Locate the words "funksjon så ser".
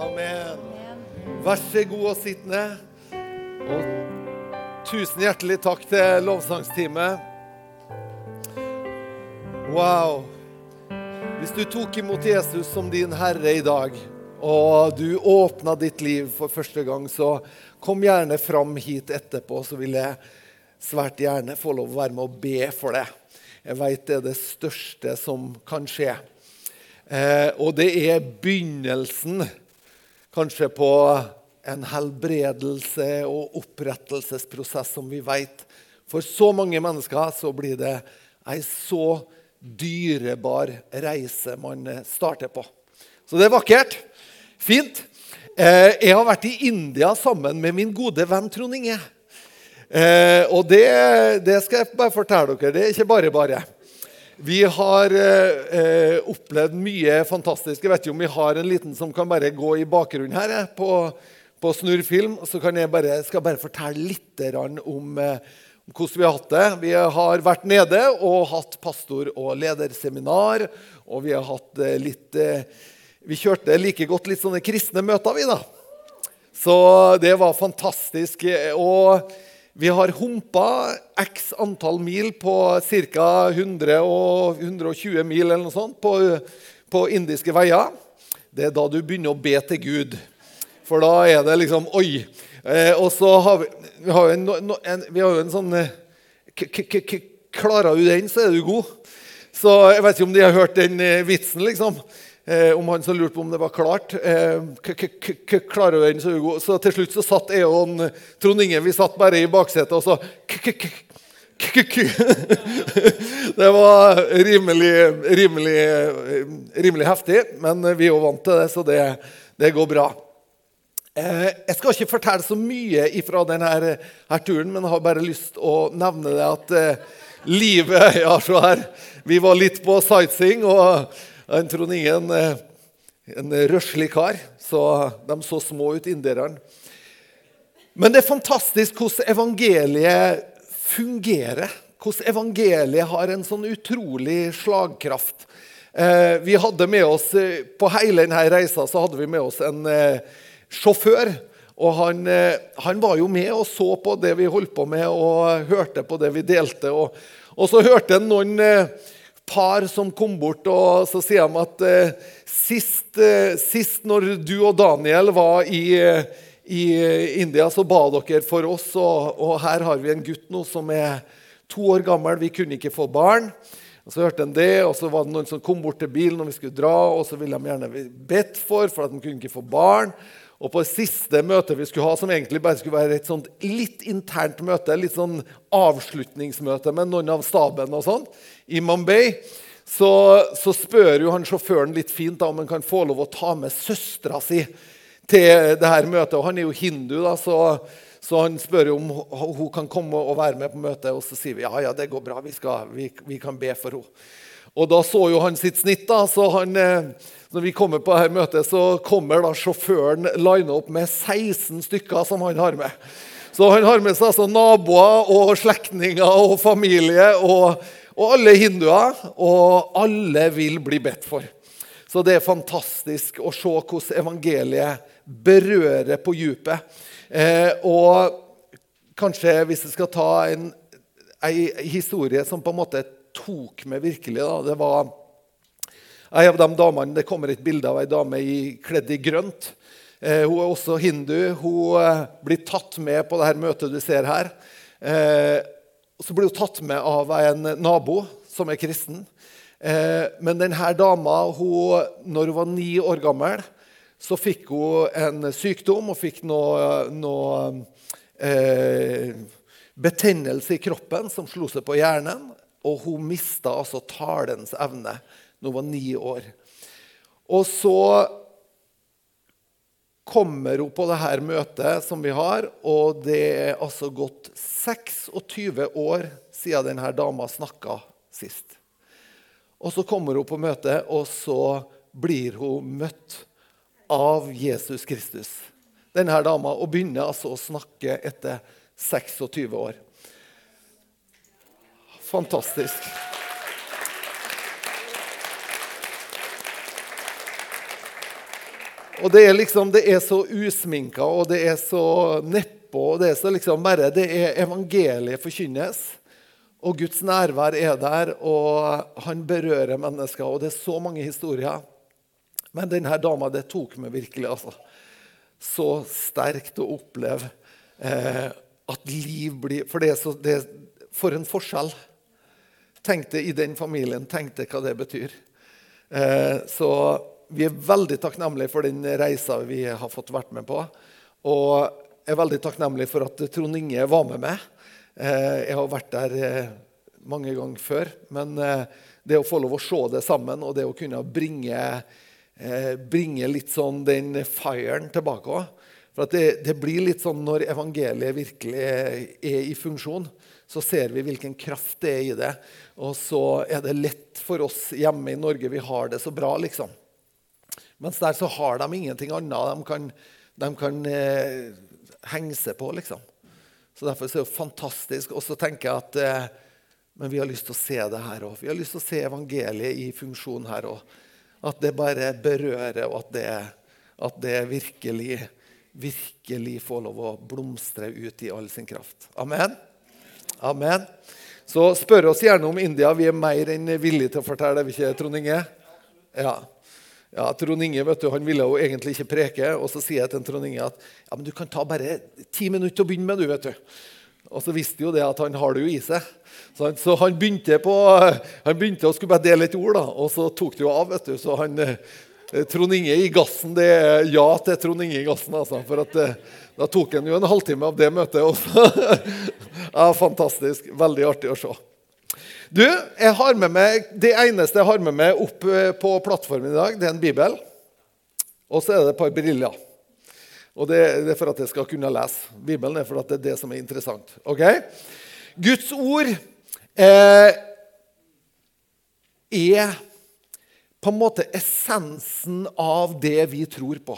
349.78-351.10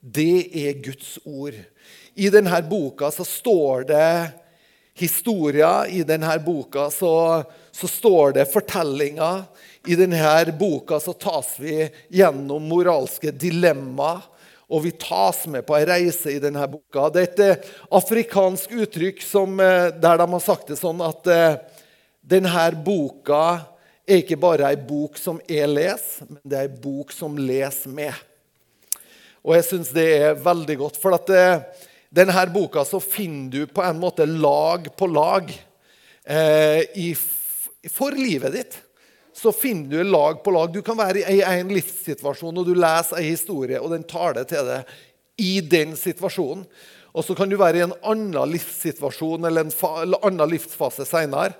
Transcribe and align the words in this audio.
Det 0.00 0.48
er 0.64 0.82
Guds 0.82 1.20
ord. 1.22 1.60
I 2.14 2.30
denne 2.30 2.62
boka 2.70 3.10
så 3.10 3.24
står 3.26 3.86
det 3.90 4.08
historier. 4.94 5.86
I 5.90 6.02
denne 6.06 6.38
boka 6.44 6.90
så 6.90 7.44
så 7.74 7.88
står 7.88 8.32
det 8.32 8.44
fortellinger. 8.52 9.42
I 9.86 9.96
denne 9.98 10.52
boka 10.58 11.00
så 11.02 11.12
tas 11.12 11.56
vi 11.58 11.88
gjennom 12.14 12.68
moralske 12.70 13.32
dilemmaer. 13.34 14.22
Og 14.70 14.80
vi 14.86 14.94
tas 14.96 15.42
med 15.50 15.66
på 15.66 15.74
ei 15.76 15.84
reise 15.84 16.32
i 16.32 16.40
denne 16.40 16.64
boka. 16.70 17.10
Det 17.12 17.20
er 17.20 17.26
et 17.26 17.40
eh, 17.44 17.72
afrikansk 17.98 18.72
uttrykk 18.72 19.20
som, 19.22 19.58
eh, 19.60 19.90
der 19.92 20.22
de 20.22 20.26
har 20.30 20.42
sagt 20.42 20.70
det 20.70 20.78
sånn 20.80 21.02
at 21.04 21.28
eh, 21.30 21.58
denne 22.24 22.64
boka 22.86 23.42
er 24.08 24.22
ikke 24.22 24.38
bare 24.40 24.70
ei 24.70 24.78
bok 24.80 25.20
som 25.20 25.36
jeg 25.50 25.68
leser, 25.68 26.30
men 26.30 26.40
det 26.40 26.58
er 26.58 26.70
ei 26.70 26.80
bok 26.86 27.12
som 27.12 27.36
leser 27.36 27.92
med. 27.92 28.16
Og 29.44 29.58
jeg 29.58 29.68
syns 29.68 29.92
det 29.92 30.08
er 30.22 30.40
veldig 30.40 30.78
godt. 30.80 30.96
For 31.02 31.18
at 31.18 31.28
denne 32.14 32.46
boka 32.54 32.84
så 32.86 33.00
finner 33.02 33.50
du 33.50 33.66
på 33.66 33.82
en 33.82 33.98
måte 34.00 34.26
lag 34.28 34.86
på 34.96 35.08
lag 35.10 35.50
eh, 35.50 36.82
i 36.94 37.10
for 37.90 38.16
livet 38.16 38.54
ditt 38.54 38.80
så 39.34 39.52
finner 39.52 39.90
du 39.90 40.04
lag 40.04 40.44
på 40.44 40.50
lag. 40.54 40.72
Du 40.72 40.82
kan 40.82 40.98
være 40.98 41.24
i 41.26 41.40
en 41.42 41.72
livssituasjon 41.74 42.60
og 42.60 42.68
du 42.68 42.74
leser 42.78 43.18
en 43.18 43.26
historie, 43.26 43.80
og 43.82 43.90
den 43.90 44.06
tar 44.06 44.36
det 44.38 44.46
til 44.52 44.62
deg 44.68 44.92
i 45.42 45.56
den 45.58 45.96
situasjonen. 45.98 46.62
Og 47.14 47.26
så 47.26 47.34
kan 47.38 47.50
du 47.50 47.56
være 47.58 47.80
i 47.80 47.84
en 47.84 47.96
annen 48.06 48.50
livssituasjon 48.54 49.46
eller 49.46 49.66
en 49.66 50.14
annen 50.20 50.50
livsfase 50.50 51.06
seinere. 51.06 51.54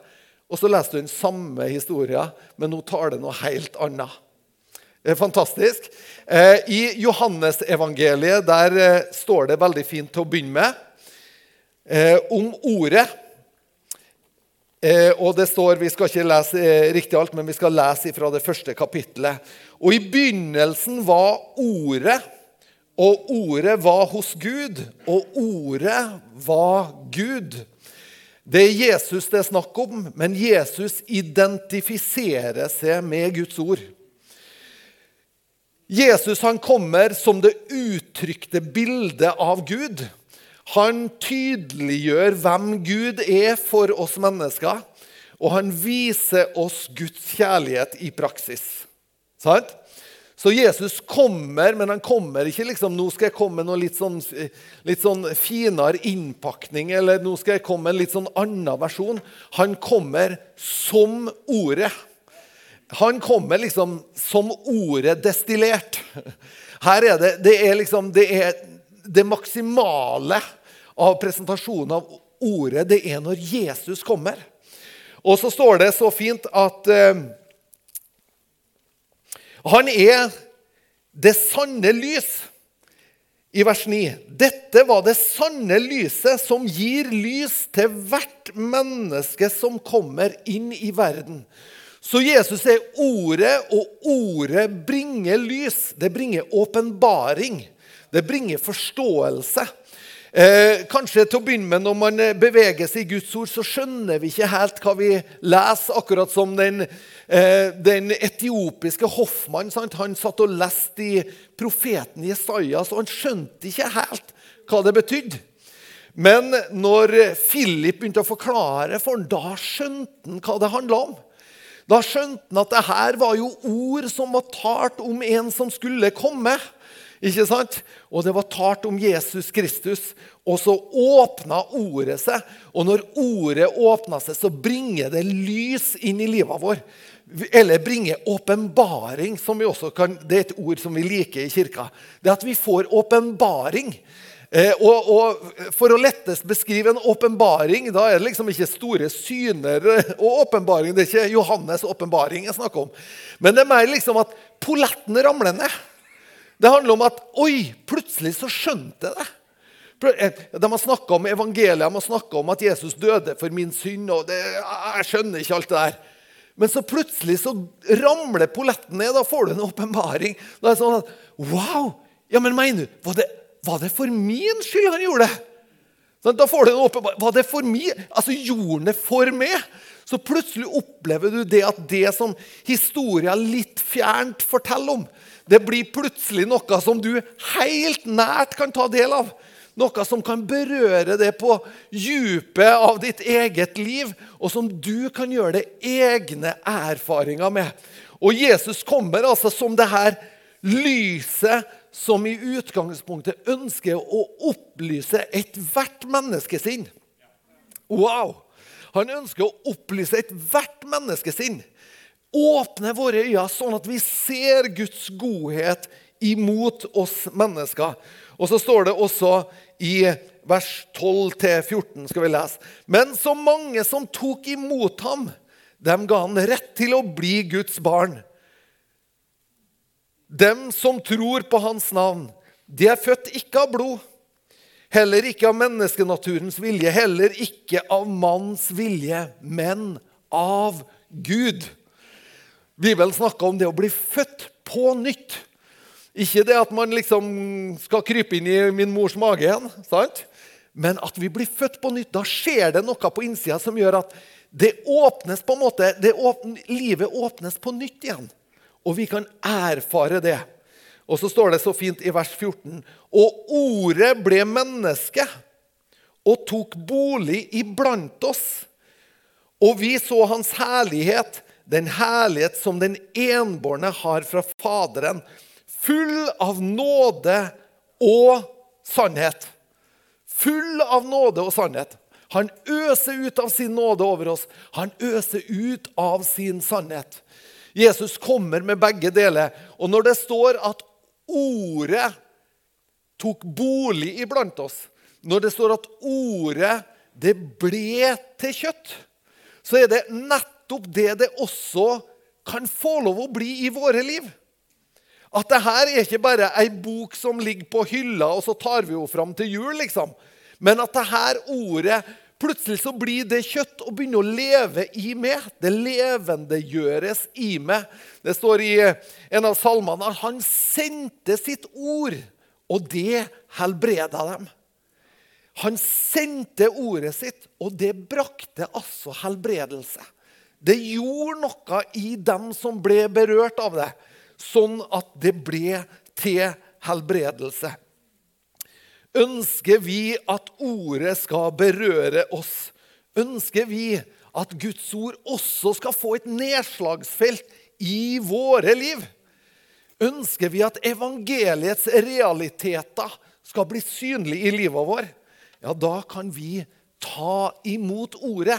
Og 0.50 0.60
så 0.60 0.70
leser 0.70 0.94
du 0.94 1.00
den 1.02 1.10
samme 1.10 1.66
historien, 1.70 2.30
men 2.60 2.70
nå 2.70 2.80
tar 2.86 3.14
det 3.14 3.20
noe 3.22 3.34
helt 3.42 3.78
annet. 3.82 4.20
Det 5.04 5.12
er 5.12 5.20
fantastisk. 5.20 5.90
Eh, 6.24 6.62
I 6.72 6.80
Johannesevangeliet 7.02 8.46
der 8.48 8.76
eh, 8.80 9.02
står 9.12 9.50
det 9.50 9.58
veldig 9.60 9.82
fint 9.84 10.08
til 10.08 10.22
å 10.22 10.28
begynne 10.32 10.54
med 10.54 10.78
eh, 11.84 12.16
om 12.32 12.46
ordet. 12.70 13.04
Eh, 14.80 15.10
og 15.20 15.36
det 15.36 15.44
står, 15.50 15.76
Vi 15.76 15.90
skal 15.92 16.08
ikke 16.08 16.24
lese 16.24 16.60
eh, 16.60 16.88
riktig 16.96 17.18
alt, 17.20 17.34
men 17.36 17.44
vi 17.44 17.52
skal 17.52 17.76
lese 17.76 18.14
fra 18.16 18.30
det 18.32 18.40
første 18.44 18.72
kapittelet. 18.72 19.44
Og 19.76 19.92
i 19.92 20.00
begynnelsen 20.00 21.02
var 21.04 21.36
Ordet, 21.60 22.22
og 22.96 23.28
Ordet 23.28 23.74
var 23.84 24.06
hos 24.08 24.32
Gud, 24.40 24.80
og 25.04 25.36
Ordet 25.36 26.00
var 26.46 26.94
Gud. 27.12 27.58
Det 28.40 28.64
er 28.64 28.80
Jesus 28.88 29.28
det 29.28 29.42
er 29.42 29.50
snakk 29.50 29.76
om, 29.84 30.08
men 30.16 30.32
Jesus 30.32 31.02
identifiserer 31.08 32.72
seg 32.72 33.04
med 33.04 33.36
Guds 33.36 33.60
ord. 33.60 33.84
Jesus 35.94 36.40
han 36.42 36.58
kommer 36.58 37.12
som 37.14 37.38
det 37.44 37.52
uttrykte 37.70 38.58
bildet 38.60 39.38
av 39.38 39.62
Gud. 39.68 40.02
Han 40.74 41.06
tydeliggjør 41.22 42.34
hvem 42.40 42.70
Gud 42.82 43.20
er 43.22 43.54
for 43.60 43.92
oss 44.00 44.16
mennesker, 44.18 44.80
og 45.38 45.52
han 45.54 45.70
viser 45.70 46.50
oss 46.58 46.86
Guds 46.96 47.34
kjærlighet 47.36 47.98
i 48.02 48.10
praksis. 48.16 48.64
Sant? 49.38 49.70
Så 50.34 50.50
Jesus 50.50 50.98
kommer, 51.06 51.76
men 51.78 51.92
han 51.92 52.02
kommer 52.02 52.48
ikke 52.50 52.66
liksom 52.66 52.96
nå 52.96 53.06
skal 53.14 53.28
jeg 53.28 53.36
komme 53.36 53.60
med 53.60 53.68
noe 53.68 53.78
litt 53.84 53.94
sånn, 53.96 54.18
litt 54.84 55.04
sånn 55.04 55.28
finere 55.38 56.00
innpakning, 56.10 56.90
eller 56.96 57.22
nå 57.22 57.36
skal 57.38 57.58
jeg 57.58 57.64
komme 57.68 57.86
med 57.86 57.94
en 57.94 58.00
litt 58.02 58.16
sånn 58.16 58.28
annen 58.34 58.80
versjon. 58.82 59.22
Han 59.60 59.78
kommer 59.78 60.36
som 60.58 61.30
Ordet. 61.46 61.92
Han 62.94 63.20
kommer 63.20 63.58
liksom 63.58 63.98
som 64.14 64.52
Ordet 64.52 65.22
destillert. 65.22 66.00
Her 66.84 67.06
er 67.14 67.18
det, 67.18 67.32
det 67.44 67.54
er 67.66 67.74
liksom, 67.78 68.12
det 68.14 68.26
er 68.30 68.52
det 69.04 69.24
maksimale 69.26 70.38
av 70.94 71.16
presentasjonen 71.20 71.96
av 71.96 72.12
ordet, 72.44 72.86
det 72.88 73.00
er 73.08 73.22
når 73.24 73.40
Jesus 73.40 74.04
kommer. 74.06 74.38
Og 75.24 75.38
så 75.40 75.50
står 75.50 75.80
det 75.80 75.92
så 75.96 76.10
fint 76.12 76.46
at 76.52 76.90
uh, 76.92 77.22
han 79.74 79.88
er 79.88 80.28
det 81.14 81.32
sanne 81.38 81.94
lys. 81.96 82.28
I 83.54 83.62
vers 83.62 83.84
9. 83.86 84.00
Dette 84.34 84.82
var 84.82 85.04
det 85.06 85.14
sanne 85.14 85.76
lyset 85.78 86.42
som 86.42 86.64
gir 86.66 87.06
lys 87.14 87.68
til 87.74 87.86
hvert 88.10 88.50
menneske 88.58 89.46
som 89.52 89.78
kommer 89.78 90.34
inn 90.50 90.72
i 90.74 90.90
verden. 90.94 91.44
Så 92.04 92.20
Jesus 92.20 92.66
er 92.68 92.82
ordet, 93.00 93.54
og 93.72 94.10
ordet 94.12 94.66
bringer 94.86 95.40
lys. 95.40 95.94
Det 95.96 96.12
bringer 96.12 96.44
åpenbaring. 96.52 97.62
Det 98.12 98.22
bringer 98.26 98.60
forståelse. 98.60 99.64
Eh, 100.34 100.82
kanskje 100.90 101.22
til 101.30 101.38
å 101.38 101.44
begynne 101.46 101.68
med 101.70 101.84
Når 101.86 101.94
man 101.94 102.16
beveger 102.42 102.88
seg 102.90 103.04
i 103.04 103.14
Guds 103.14 103.30
ord, 103.38 103.48
så 103.48 103.62
skjønner 103.62 104.18
vi 104.18 104.32
ikke 104.32 104.50
helt 104.50 104.80
hva 104.82 104.94
vi 104.98 105.10
leser. 105.46 105.96
Akkurat 105.96 106.30
som 106.30 106.56
den, 106.58 106.82
eh, 106.82 107.70
den 107.70 108.10
etiopiske 108.10 109.08
hoffmannen. 109.08 109.72
Han 109.94 110.14
satt 110.14 110.40
og 110.40 110.50
leste 110.50 111.00
i 111.02 111.22
profeten 111.56 112.26
Jesajas, 112.26 112.92
og 112.92 113.04
han 113.04 113.06
skjønte 113.06 113.70
ikke 113.70 113.92
helt 113.94 114.34
hva 114.68 114.84
det 114.84 114.94
betydde. 114.94 115.38
Men 116.16 116.50
når 116.70 117.34
Philip 117.48 117.98
begynte 117.98 118.20
å 118.20 118.28
forklare 118.28 119.00
for 119.00 119.16
ham, 119.16 119.26
da 119.26 119.56
skjønte 119.56 120.28
han 120.28 120.40
hva 120.40 120.60
det 120.60 120.70
handla 120.70 121.06
om. 121.08 121.16
Da 121.90 122.00
skjønte 122.04 122.48
han 122.48 122.62
at 122.62 122.72
det 122.72 122.84
her 122.86 123.18
var 123.20 123.36
jo 123.36 123.50
ord 123.68 124.08
som 124.12 124.32
var 124.32 124.46
talt 124.54 125.02
om 125.04 125.20
en 125.24 125.50
som 125.52 125.72
skulle 125.72 126.12
komme. 126.16 126.56
Ikke 127.24 127.46
sant? 127.48 127.80
Og 128.12 128.24
det 128.24 128.34
var 128.36 128.48
talt 128.52 128.84
om 128.88 128.98
Jesus 129.00 129.50
Kristus. 129.54 130.12
Og 130.44 130.58
så 130.60 130.74
åpna 130.76 131.62
ordet 131.76 132.18
seg. 132.20 132.40
Og 132.72 132.88
når 132.88 133.04
ordet 133.20 133.68
åpna 133.68 134.20
seg, 134.20 134.36
så 134.36 134.52
bringer 134.52 135.12
det 135.12 135.24
lys 135.28 135.94
inn 136.04 136.20
i 136.20 136.28
livet 136.28 136.60
vår. 136.60 136.80
Eller 137.52 137.80
bringer 137.80 138.20
åpenbaring, 138.28 139.38
som 139.40 139.58
vi 139.58 139.68
også 139.68 139.88
kan, 139.96 140.18
det 140.28 140.36
er 140.36 140.44
et 140.44 140.58
ord 140.60 140.80
som 140.82 140.96
vi 140.96 141.04
liker 141.06 141.46
i 141.46 141.52
kirka. 141.52 141.88
Det 142.20 142.28
er 142.28 142.36
at 142.36 142.44
vi 142.44 142.56
får 142.56 142.92
åpenbaring. 142.92 143.94
Eh, 144.54 144.70
og, 144.78 145.08
og, 145.10 145.54
For 145.74 145.90
å 145.90 145.98
lettest 145.98 146.44
beskrive 146.46 146.92
en 146.92 147.00
åpenbaring, 147.10 147.88
da 147.94 148.06
er 148.06 148.20
det 148.20 148.28
liksom 148.28 148.52
ikke 148.52 148.68
store 148.70 149.08
syner 149.10 149.82
og 150.14 150.44
åpenbaring. 150.44 150.94
Det 150.94 151.04
er 151.04 151.10
ikke 151.10 151.32
Johannes' 151.34 151.86
åpenbaring 151.88 152.46
jeg 152.46 152.54
snakker 152.54 152.84
om. 152.86 152.92
Men 153.42 153.56
det 153.56 153.64
er 153.64 153.72
mer 153.72 153.88
liksom 153.90 154.20
at 154.22 154.36
polletten 154.62 155.18
ramler 155.26 155.56
ned. 155.58 155.80
Det 156.62 156.70
handler 156.70 156.94
om 156.94 157.02
at 157.08 157.18
Oi, 157.42 157.74
plutselig 157.88 158.36
så 158.38 158.50
skjønte 158.50 159.10
jeg 159.10 159.18
det. 159.18 159.26
Eh, 160.22 160.40
de 160.54 160.70
har 160.70 160.80
snakka 160.80 161.18
om 161.18 161.26
evangeliet, 161.26 161.82
de 161.82 161.98
har 161.98 162.06
snakka 162.06 162.38
om 162.38 162.54
at 162.54 162.62
Jesus 162.62 162.94
døde 162.94 163.34
for 163.40 163.50
min 163.54 163.74
synd. 163.74 164.10
og 164.14 164.28
det, 164.30 164.38
Jeg 164.38 165.10
skjønner 165.10 165.42
ikke 165.42 165.58
alt 165.58 165.70
det 165.72 165.80
der. 165.82 166.02
Men 166.54 166.70
så 166.70 166.86
plutselig 166.86 167.40
så 167.42 167.56
ramler 168.04 168.46
polletten 168.54 169.00
ned. 169.02 169.16
Da 169.18 169.26
får 169.26 169.48
du 169.48 169.56
en 169.56 169.66
åpenbaring. 169.66 170.38
Da 170.62 170.70
er 170.70 170.76
det 170.76 170.82
sånn 170.84 171.00
at 171.02 171.14
Wow! 171.42 171.96
Ja, 172.30 172.38
men 172.38 172.54
mener 172.54 172.86
du, 172.86 173.00
var 173.02 173.18
det, 173.18 173.26
var 173.64 173.80
det 173.82 173.90
for 173.94 174.10
min 174.10 174.62
skyld 174.64 174.92
han 174.92 175.04
gjorde 175.04 175.28
det? 175.28 175.42
Da 176.32 176.46
får 176.48 176.64
du 176.64 176.70
en 176.72 176.84
åpenbar 176.86 177.16
Var 177.20 177.32
det 177.36 177.44
for 177.44 177.66
min? 177.68 178.04
Altså, 178.10 178.32
gjorde 178.32 178.86
det 178.88 178.96
for 178.96 179.28
meg. 179.36 179.56
Så 180.04 180.18
plutselig 180.20 180.68
opplever 180.68 181.32
du 181.32 181.44
det 181.48 181.62
at 181.64 181.80
det 181.88 182.10
som 182.16 182.34
historia 182.68 183.34
litt 183.38 183.80
fjernt 183.80 184.44
forteller 184.44 184.98
om, 184.98 185.06
det 185.48 185.62
blir 185.64 185.88
plutselig 185.92 186.44
noe 186.48 186.80
som 186.84 187.00
du 187.00 187.14
helt 187.56 188.04
nært 188.04 188.56
kan 188.58 188.72
ta 188.72 188.84
del 188.92 189.16
av. 189.16 189.32
Noe 189.80 190.04
som 190.06 190.20
kan 190.24 190.44
berøre 190.46 191.16
det 191.18 191.32
på 191.40 191.56
dypet 191.92 192.76
av 192.76 193.00
ditt 193.02 193.24
eget 193.24 193.80
liv, 193.80 194.12
og 194.38 194.52
som 194.52 194.68
du 194.68 195.08
kan 195.12 195.32
gjøre 195.32 195.56
det 195.58 195.64
egne 195.80 196.52
erfaringer 196.68 197.50
med. 197.52 197.72
Og 198.20 198.36
Jesus 198.36 198.84
kommer 198.86 199.26
altså 199.26 199.50
som 199.52 199.74
det 199.76 199.88
her 199.90 200.20
lyset 200.64 201.64
som 201.94 202.26
i 202.26 202.34
utgangspunktet 202.58 203.46
ønsker 203.50 203.96
å 203.96 204.24
opplyse 204.50 205.22
ethvert 205.30 206.08
menneskesinn. 206.10 206.88
Wow! 207.88 208.40
Han 208.94 209.10
ønsker 209.10 209.46
å 209.46 209.72
opplyse 209.72 210.18
ethvert 210.18 210.84
menneskesinn 210.90 211.62
åpne 212.34 212.92
våre 212.96 213.22
øyne, 213.24 213.46
sånn 213.50 213.76
at 213.76 213.86
vi 213.86 214.00
ser 214.02 214.68
Guds 214.74 215.06
godhet 215.18 215.86
imot 216.24 216.86
oss 216.96 217.24
mennesker. 217.34 217.94
Og 218.34 218.50
så 218.50 218.58
står 218.58 218.88
det 218.88 218.96
også 218.98 219.32
i 219.82 219.96
vers 220.48 220.70
12-14, 220.96 222.08
skal 222.10 222.26
vi 222.26 222.32
lese. 222.34 222.58
Men 222.90 223.14
så 223.16 223.36
mange 223.38 223.84
som 223.86 224.08
tok 224.10 224.48
imot 224.50 225.04
ham, 225.06 225.28
dem 225.84 226.08
ga 226.10 226.24
han 226.24 226.38
rett 226.50 226.72
til 226.78 226.96
å 226.96 227.04
bli 227.06 227.42
Guds 227.54 227.78
barn. 227.84 228.18
Dem 230.28 230.70
som 230.72 231.00
tror 231.02 231.44
på 231.50 231.60
hans 231.62 231.90
navn, 231.94 232.26
de 232.66 232.88
er 232.88 233.00
født 233.00 233.30
ikke 233.36 233.64
av 233.64 233.72
blod, 233.74 234.02
heller 234.94 235.26
ikke 235.28 235.48
av 235.50 235.56
menneskenaturens 235.58 236.56
vilje, 236.62 236.90
heller 236.94 237.34
ikke 237.44 237.82
av 237.92 238.06
manns 238.08 238.70
vilje, 238.74 239.26
men 239.40 239.96
av 240.32 240.82
Gud. 241.10 241.66
Bibelen 242.80 243.14
snakker 243.14 243.50
om 243.50 243.58
det 243.58 243.68
å 243.68 243.76
bli 243.76 243.90
født 243.92 244.48
på 244.66 244.94
nytt. 244.98 245.36
Ikke 246.14 246.44
det 246.46 246.56
at 246.58 246.70
man 246.74 246.94
liksom 246.94 247.24
skal 247.82 248.04
krype 248.06 248.38
inn 248.38 248.48
i 248.50 248.58
min 248.74 248.92
mors 248.94 249.16
mage 249.18 249.46
igjen, 249.46 249.68
sant? 249.86 250.24
men 250.74 250.98
at 251.06 251.18
vi 251.22 251.28
blir 251.30 251.46
født 251.46 251.78
på 251.82 251.92
nytt. 251.94 252.10
Da 252.10 252.24
skjer 252.26 252.72
det 252.74 252.82
noe 252.82 253.10
på 253.14 253.22
innsida 253.22 253.60
som 253.62 253.76
gjør 253.78 254.00
at 254.00 254.14
det 254.50 254.72
åpnes 254.90 255.42
på 255.46 255.54
en 255.54 255.62
måte, 255.62 255.90
åpne, 256.14 256.58
livet 256.66 257.14
åpnes 257.14 257.58
på 257.62 257.72
nytt 257.74 258.06
igjen. 258.06 258.26
Og 258.84 258.96
vi 258.98 259.06
kan 259.08 259.26
erfare 259.44 260.20
det. 260.20 260.38
Og 261.08 261.20
så 261.20 261.28
står 261.28 261.54
det 261.54 261.62
så 261.62 261.72
fint 261.76 262.00
i 262.04 262.12
vers 262.14 262.32
14.: 262.32 262.82
Og 263.12 263.50
ordet 263.52 264.14
ble 264.24 264.44
menneske 264.48 265.26
og 266.24 266.44
tok 266.48 266.76
bolig 266.88 267.46
iblant 267.56 268.24
oss. 268.24 268.64
Og 269.64 269.78
vi 269.80 269.94
så 270.00 270.24
hans 270.28 270.52
herlighet, 270.58 271.42
den 271.64 271.88
herlighet 271.88 272.56
som 272.60 272.80
den 272.80 272.96
enbårne 273.16 273.92
har 274.02 274.24
fra 274.28 274.42
Faderen, 274.60 275.22
full 275.68 276.28
av 276.40 276.60
nåde 276.62 277.38
og 278.04 278.44
sannhet. 278.88 279.48
Full 280.28 280.80
av 280.82 281.06
nåde 281.08 281.44
og 281.44 281.52
sannhet. 281.54 281.96
Han 282.34 282.48
øser 282.66 283.26
ut 283.28 283.38
av 283.38 283.48
sin 283.48 283.74
nåde 283.76 284.04
over 284.04 284.32
oss. 284.32 284.48
Han 284.74 284.90
øser 284.98 285.44
ut 285.48 285.88
av 285.96 286.24
sin 286.26 286.60
sannhet. 286.64 287.20
Jesus 287.74 288.16
kommer 288.22 288.62
med 288.62 288.78
begge 288.78 289.10
deler. 289.10 289.50
Og 289.78 289.90
når 289.90 290.08
det 290.08 290.16
står 290.20 290.60
at 290.62 290.82
ordet 291.26 292.10
tok 293.18 293.42
bolig 293.44 294.14
iblant 294.22 294.58
oss, 294.62 294.86
når 295.24 295.46
det 295.46 295.52
står 295.54 295.74
at 295.74 295.88
ordet 296.04 296.76
det 297.14 297.34
ble 297.60 298.14
til 298.40 298.54
kjøtt, 298.54 298.94
så 299.64 299.80
er 299.80 299.90
det 299.90 300.06
nettopp 300.12 300.86
det 300.92 301.12
det 301.22 301.30
også 301.40 301.98
kan 302.46 302.66
få 302.68 302.98
lov 303.06 303.24
å 303.24 303.30
bli 303.32 303.64
i 303.64 303.72
våre 303.72 304.02
liv. 304.04 304.26
At 305.34 305.48
det 305.50 305.62
her 305.64 305.90
er 305.90 306.02
ikke 306.04 306.22
bare 306.22 306.52
ei 306.60 306.68
bok 306.70 307.16
som 307.18 307.40
ligger 307.42 307.66
på 307.70 307.86
hylla, 307.90 308.28
og 308.36 308.44
så 308.46 308.54
tar 308.54 308.86
vi 308.86 308.94
henne 308.94 309.10
fram 309.10 309.32
til 309.34 309.50
jul, 309.56 309.72
liksom. 309.80 310.12
Men 310.62 310.82
at 310.84 310.92
det 310.94 311.06
her 311.10 311.40
ordet 311.50 312.02
Plutselig 312.44 312.82
så 312.82 312.90
blir 312.92 313.24
det 313.24 313.38
kjøtt 313.46 313.86
og 313.86 313.94
begynner 313.96 314.20
å 314.20 314.34
leve 314.36 314.82
i 315.00 315.14
meg. 315.16 315.46
Det 315.64 315.70
levendegjøres 315.72 317.22
i 317.40 317.54
meg. 317.56 317.86
Det 318.20 318.34
står 318.36 318.60
i 318.60 318.72
en 318.84 319.48
av 319.48 319.56
salmene 319.56 320.10
at 320.10 320.18
han 320.20 320.42
sendte 320.44 321.38
sitt 321.40 321.64
ord, 321.72 322.18
og 322.68 322.90
det 322.92 323.22
helbreda 323.56 324.26
dem. 324.34 324.44
Han 325.62 325.78
sendte 325.80 326.68
ordet 326.68 327.14
sitt, 327.16 327.48
og 327.62 327.78
det 327.80 327.94
brakte 328.12 328.68
altså 328.74 329.14
helbredelse. 329.22 330.04
Det 330.60 330.76
gjorde 330.76 331.46
noe 331.46 331.80
i 331.96 332.12
dem 332.20 332.50
som 332.56 332.76
ble 332.84 333.06
berørt 333.08 333.56
av 333.62 333.78
det, 333.78 333.88
sånn 334.36 334.82
at 334.92 335.16
det 335.16 335.32
ble 335.46 335.80
til 336.18 336.52
helbredelse. 336.84 337.72
Ønsker 339.14 339.78
vi 339.82 340.16
at 340.30 340.50
ordet 340.58 341.14
skal 341.20 341.52
berøre 341.54 342.26
oss? 342.34 342.72
Ønsker 343.14 343.68
vi 343.70 343.98
at 344.34 344.54
Guds 344.58 344.88
ord 344.98 345.18
også 345.22 345.76
skal 345.78 345.94
få 345.94 346.16
et 346.18 346.26
nedslagsfelt 346.26 347.46
i 347.78 348.18
våre 348.22 348.74
liv? 348.74 349.04
Ønsker 350.02 350.50
vi 350.50 350.64
at 350.66 350.80
evangeliets 350.82 351.86
realiteter 351.86 353.14
skal 353.46 353.68
bli 353.70 353.82
synlige 353.84 354.50
i 354.50 354.56
livet 354.56 354.88
vår? 354.90 355.06
Ja, 355.62 355.72
da 355.72 356.00
kan 356.10 356.32
vi 356.34 356.64
ta 357.00 357.52
imot 357.70 358.18
ordet 358.18 358.58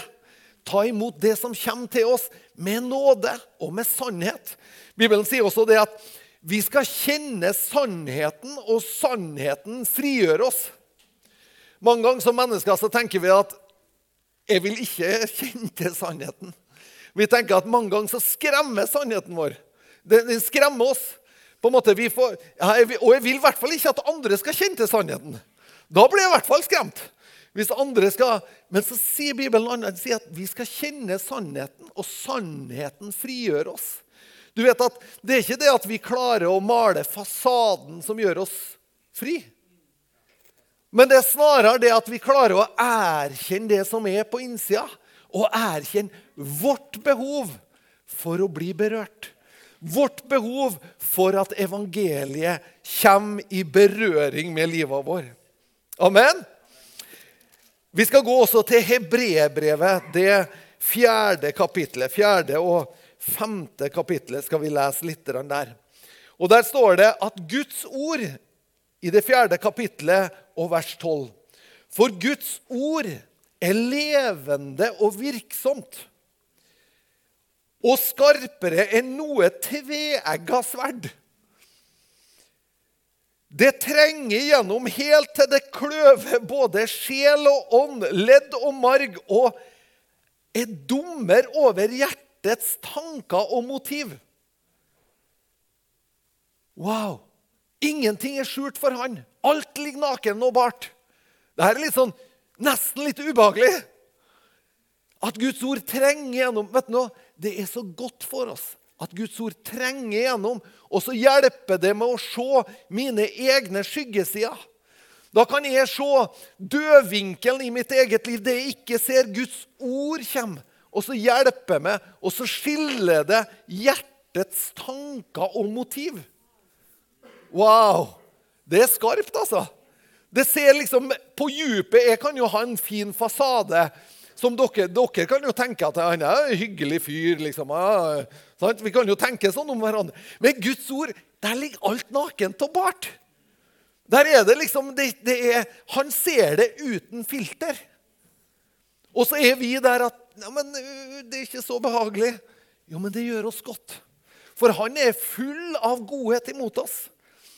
ta 0.66 0.86
imot 0.86 1.22
det 1.22 1.36
som 1.38 1.54
kommer 1.56 1.88
til 1.88 2.10
oss, 2.10 2.28
med 2.58 2.88
nåde 2.90 3.32
og 3.62 3.74
med 3.76 3.88
sannhet. 3.88 4.56
Bibelen 4.98 5.26
sier 5.28 5.46
også 5.46 5.66
det 5.70 5.78
at 5.82 5.92
vi 6.46 6.62
skal 6.62 6.86
kjenne 6.86 7.50
sannheten, 7.58 8.54
og 8.70 8.84
sannheten 8.86 9.82
frigjør 9.90 10.44
oss. 10.46 10.68
Mange 11.82 12.06
ganger 12.06 12.22
som 12.22 12.38
mennesker 12.38 12.78
så 12.78 12.90
tenker 12.94 13.24
vi 13.24 13.32
at 13.34 13.56
jeg 14.50 14.62
vil 14.62 14.78
ikke 14.84 15.10
kjenne 15.32 15.72
til 15.74 15.98
sannheten. 15.98 16.54
Vi 17.18 17.25
tenker 17.32 17.58
at 17.58 17.70
mange 17.70 17.90
ganger 17.94 18.14
så 18.14 18.22
skremmer 18.22 18.86
sannheten 18.90 19.34
vår. 19.38 19.58
Den 20.06 20.38
skremmer 20.44 20.94
oss. 20.94 21.02
På 21.64 21.72
en 21.72 21.80
måte, 21.80 21.96
får, 22.14 22.36
og 22.38 23.10
jeg 23.16 23.24
vil 23.24 23.40
i 23.40 23.42
hvert 23.42 23.58
fall 23.58 23.72
ikke 23.74 23.96
at 23.96 24.06
andre 24.12 24.38
skal 24.38 24.54
kjenne 24.54 24.78
til 24.78 24.90
sannheten. 24.92 25.38
Da 25.90 26.04
blir 26.12 26.22
jeg 26.22 26.30
i 26.30 26.36
hvert 26.36 26.50
fall 26.52 26.66
skremt. 26.66 27.00
Hvis 27.58 27.72
andre 27.74 28.12
skal, 28.12 28.44
Men 28.70 28.84
så 28.86 28.98
sier 29.00 29.34
Bibelen 29.34 29.72
annet, 29.72 29.98
sier 29.98 30.20
at 30.20 30.28
vi 30.36 30.46
skal 30.46 30.68
kjenne 30.70 31.18
sannheten, 31.22 31.90
og 31.96 32.06
sannheten 32.06 33.16
frigjør 33.16 33.72
oss. 33.74 34.05
Du 34.56 34.64
vet 34.64 34.82
at 34.82 35.02
Det 35.22 35.36
er 35.36 35.44
ikke 35.44 35.60
det 35.60 35.74
at 35.74 35.86
vi 35.90 36.00
klarer 36.00 36.48
å 36.48 36.62
male 36.64 37.04
fasaden 37.04 38.00
som 38.06 38.20
gjør 38.20 38.46
oss 38.46 38.56
fri. 39.16 39.42
Men 40.96 41.12
det 41.12 41.20
er 41.20 41.28
snarere 41.28 41.82
det 41.84 41.92
at 41.92 42.08
vi 42.08 42.22
klarer 42.24 42.56
å 42.62 42.70
erkjenne 42.80 43.68
det 43.74 43.84
som 43.88 44.06
er 44.08 44.24
på 44.32 44.40
innsida, 44.40 44.86
og 45.36 45.52
erkjenne 45.52 46.24
vårt 46.36 47.02
behov 47.04 47.52
for 48.08 48.40
å 48.40 48.48
bli 48.48 48.72
berørt. 48.78 49.34
Vårt 49.84 50.24
behov 50.32 50.78
for 51.04 51.36
at 51.36 51.52
evangeliet 51.60 52.64
kommer 53.02 53.44
i 53.52 53.66
berøring 53.68 54.54
med 54.56 54.72
livet 54.72 55.04
vår. 55.06 55.28
Amen? 56.00 56.40
Vi 57.92 58.06
skal 58.08 58.24
gå 58.24 58.38
også 58.46 58.64
til 58.68 58.84
Hebrebrevet, 58.84 60.08
det 60.16 60.46
fjerde 60.80 61.52
kapitlet. 61.56 62.12
Fjerde 62.12 62.60
og 62.60 62.96
femte 63.25 63.89
kapitlet 63.94 64.46
skal 64.46 64.62
vi 64.62 64.72
lese 64.74 65.05
litt 65.08 65.25
der. 65.25 65.74
Og 66.38 66.50
Der 66.50 66.63
står 66.63 66.98
det 67.00 67.12
at 67.22 67.39
Guds 67.50 67.86
ord 67.86 68.24
i 69.01 69.12
det 69.13 69.24
fjerde 69.25 69.58
kapitlet 69.62 70.34
og 70.58 70.72
vers 70.72 70.96
12 70.98 71.32
For 71.89 72.12
Guds 72.12 72.60
ord 72.67 73.08
er 73.62 73.74
levende 73.74 74.91
og 75.00 75.15
virksomt 75.20 76.05
og 77.86 78.00
skarpere 78.01 78.88
enn 78.98 79.13
noe 79.17 79.51
tveegga 79.62 80.62
sverd. 80.65 81.12
Det 83.55 83.75
trenger 83.79 84.41
gjennom 84.50 84.89
helt 84.89 85.32
til 85.38 85.48
det 85.51 85.62
kløver 85.72 86.41
både 86.44 86.88
sjel 86.91 87.46
og 87.48 87.75
ånd, 87.77 88.08
ledd 88.12 88.58
og 88.58 88.74
marg, 88.75 89.20
og 89.29 89.53
er 90.55 90.72
dommer 90.89 91.48
over 91.62 91.94
hjertets 92.46 92.78
tanker 92.82 93.54
og 93.54 93.66
motiv. 93.66 94.14
Wow! 96.75 97.22
Ingenting 97.82 98.40
er 98.40 98.48
skjult 98.48 98.78
for 98.78 98.92
han. 98.92 99.24
Alt 99.46 99.78
ligger 99.78 100.02
naken 100.02 100.44
og 100.44 100.54
bart. 100.56 100.90
Dette 101.56 101.72
er 101.72 101.82
litt 101.82 101.96
sånn, 101.96 102.14
nesten 102.60 103.06
litt 103.06 103.20
ubehagelig. 103.20 103.84
At 105.25 105.38
Guds 105.40 105.62
ord 105.66 105.82
trenger 105.88 106.34
gjennom 106.34 106.68
vet 106.72 106.88
du 106.88 106.98
noe, 106.98 107.10
Det 107.36 107.58
er 107.60 107.66
så 107.68 107.82
godt 107.84 108.24
for 108.24 108.48
oss 108.54 108.75
at 109.02 109.12
Guds 109.12 109.36
ord 109.44 109.56
trenger 109.68 110.22
gjennom. 110.22 110.62
Og 110.88 111.04
så 111.04 111.12
hjelper 111.12 111.80
det 111.82 111.92
med 111.98 112.08
å 112.08 112.20
se 112.22 112.64
mine 112.88 113.25
egne 113.28 113.84
skyggesider. 113.84 114.56
Da 115.36 115.44
kan 115.44 115.66
jeg 115.68 115.90
se 115.92 116.08
dødvinkelen 116.58 117.66
i 117.66 117.74
mitt 117.75 117.92
eget 117.92 118.28
liv, 118.28 118.40
det 118.40 118.54
jeg 118.56 118.75
ikke 118.78 119.00
ser. 119.02 119.28
Guds 119.36 119.66
ord 119.84 120.24
kommer, 120.32 120.64
og 120.96 121.04
så 121.04 121.16
hjelper 121.18 121.82
meg, 121.84 122.04
og 122.24 122.32
så 122.32 122.48
skiller 122.48 123.25
det 123.28 123.42
hjertets 123.68 124.70
tanker 124.80 125.58
og 125.60 125.68
motiv. 125.74 126.22
Wow! 127.52 128.16
Det 128.66 128.82
er 128.82 128.90
skarpt, 128.90 129.36
altså. 129.36 129.66
Det 130.36 130.44
ser 130.48 130.74
liksom 130.75 131.12
på 131.38 131.46
djupet 131.54 132.10
Jeg 132.10 132.20
kan 132.20 132.36
jo 132.36 132.48
ha 132.50 132.64
en 132.66 132.75
fin 132.75 133.14
fasade 133.16 133.86
som 134.36 134.56
dere, 134.60 134.90
dere 134.92 135.28
kan 135.30 135.46
jo 135.48 135.54
tenke 135.56 135.88
at 135.88 136.00
han 136.02 136.24
er 136.25 136.50
en 136.50 136.60
hyggelig 136.60 137.00
fyr. 137.06 137.40
liksom. 137.40 137.72
Ja, 137.72 138.25
vi 138.84 138.92
kan 138.92 139.08
jo 139.08 139.16
tenke 139.16 139.52
sånn 139.54 139.70
om 139.72 139.80
hverandre. 139.80 140.16
Men 140.44 140.60
Guds 140.60 140.90
ord, 140.92 141.14
der 141.40 141.56
ligger 141.56 141.80
alt 141.88 142.12
nakent 142.12 142.66
og 142.68 142.74
bart. 142.75 143.08
Der 144.12 144.28
er 144.28 144.44
det 144.46 144.58
liksom, 144.60 144.92
det, 144.98 145.14
det 145.25 145.38
er, 145.54 145.64
Han 145.96 146.12
ser 146.12 146.60
det 146.60 146.68
uten 146.84 147.24
filter. 147.24 147.80
Og 149.16 149.24
så 149.30 149.40
er 149.40 149.56
vi 149.56 149.72
der 149.80 150.10
at 150.10 150.20
ja, 150.42 150.51
men 150.51 150.72
det 150.75 151.38
er 151.38 151.46
ikke 151.46 151.63
så 151.63 151.80
behagelig. 151.84 152.34
Jo, 152.92 153.00
men 153.01 153.13
det 153.13 153.25
gjør 153.25 153.50
oss 153.50 153.62
godt. 153.65 153.98
For 154.56 154.72
han 154.75 154.98
er 155.00 155.15
full 155.18 155.75
av 155.84 156.04
godhet 156.08 156.51
imot 156.54 156.77
oss. 156.84 157.08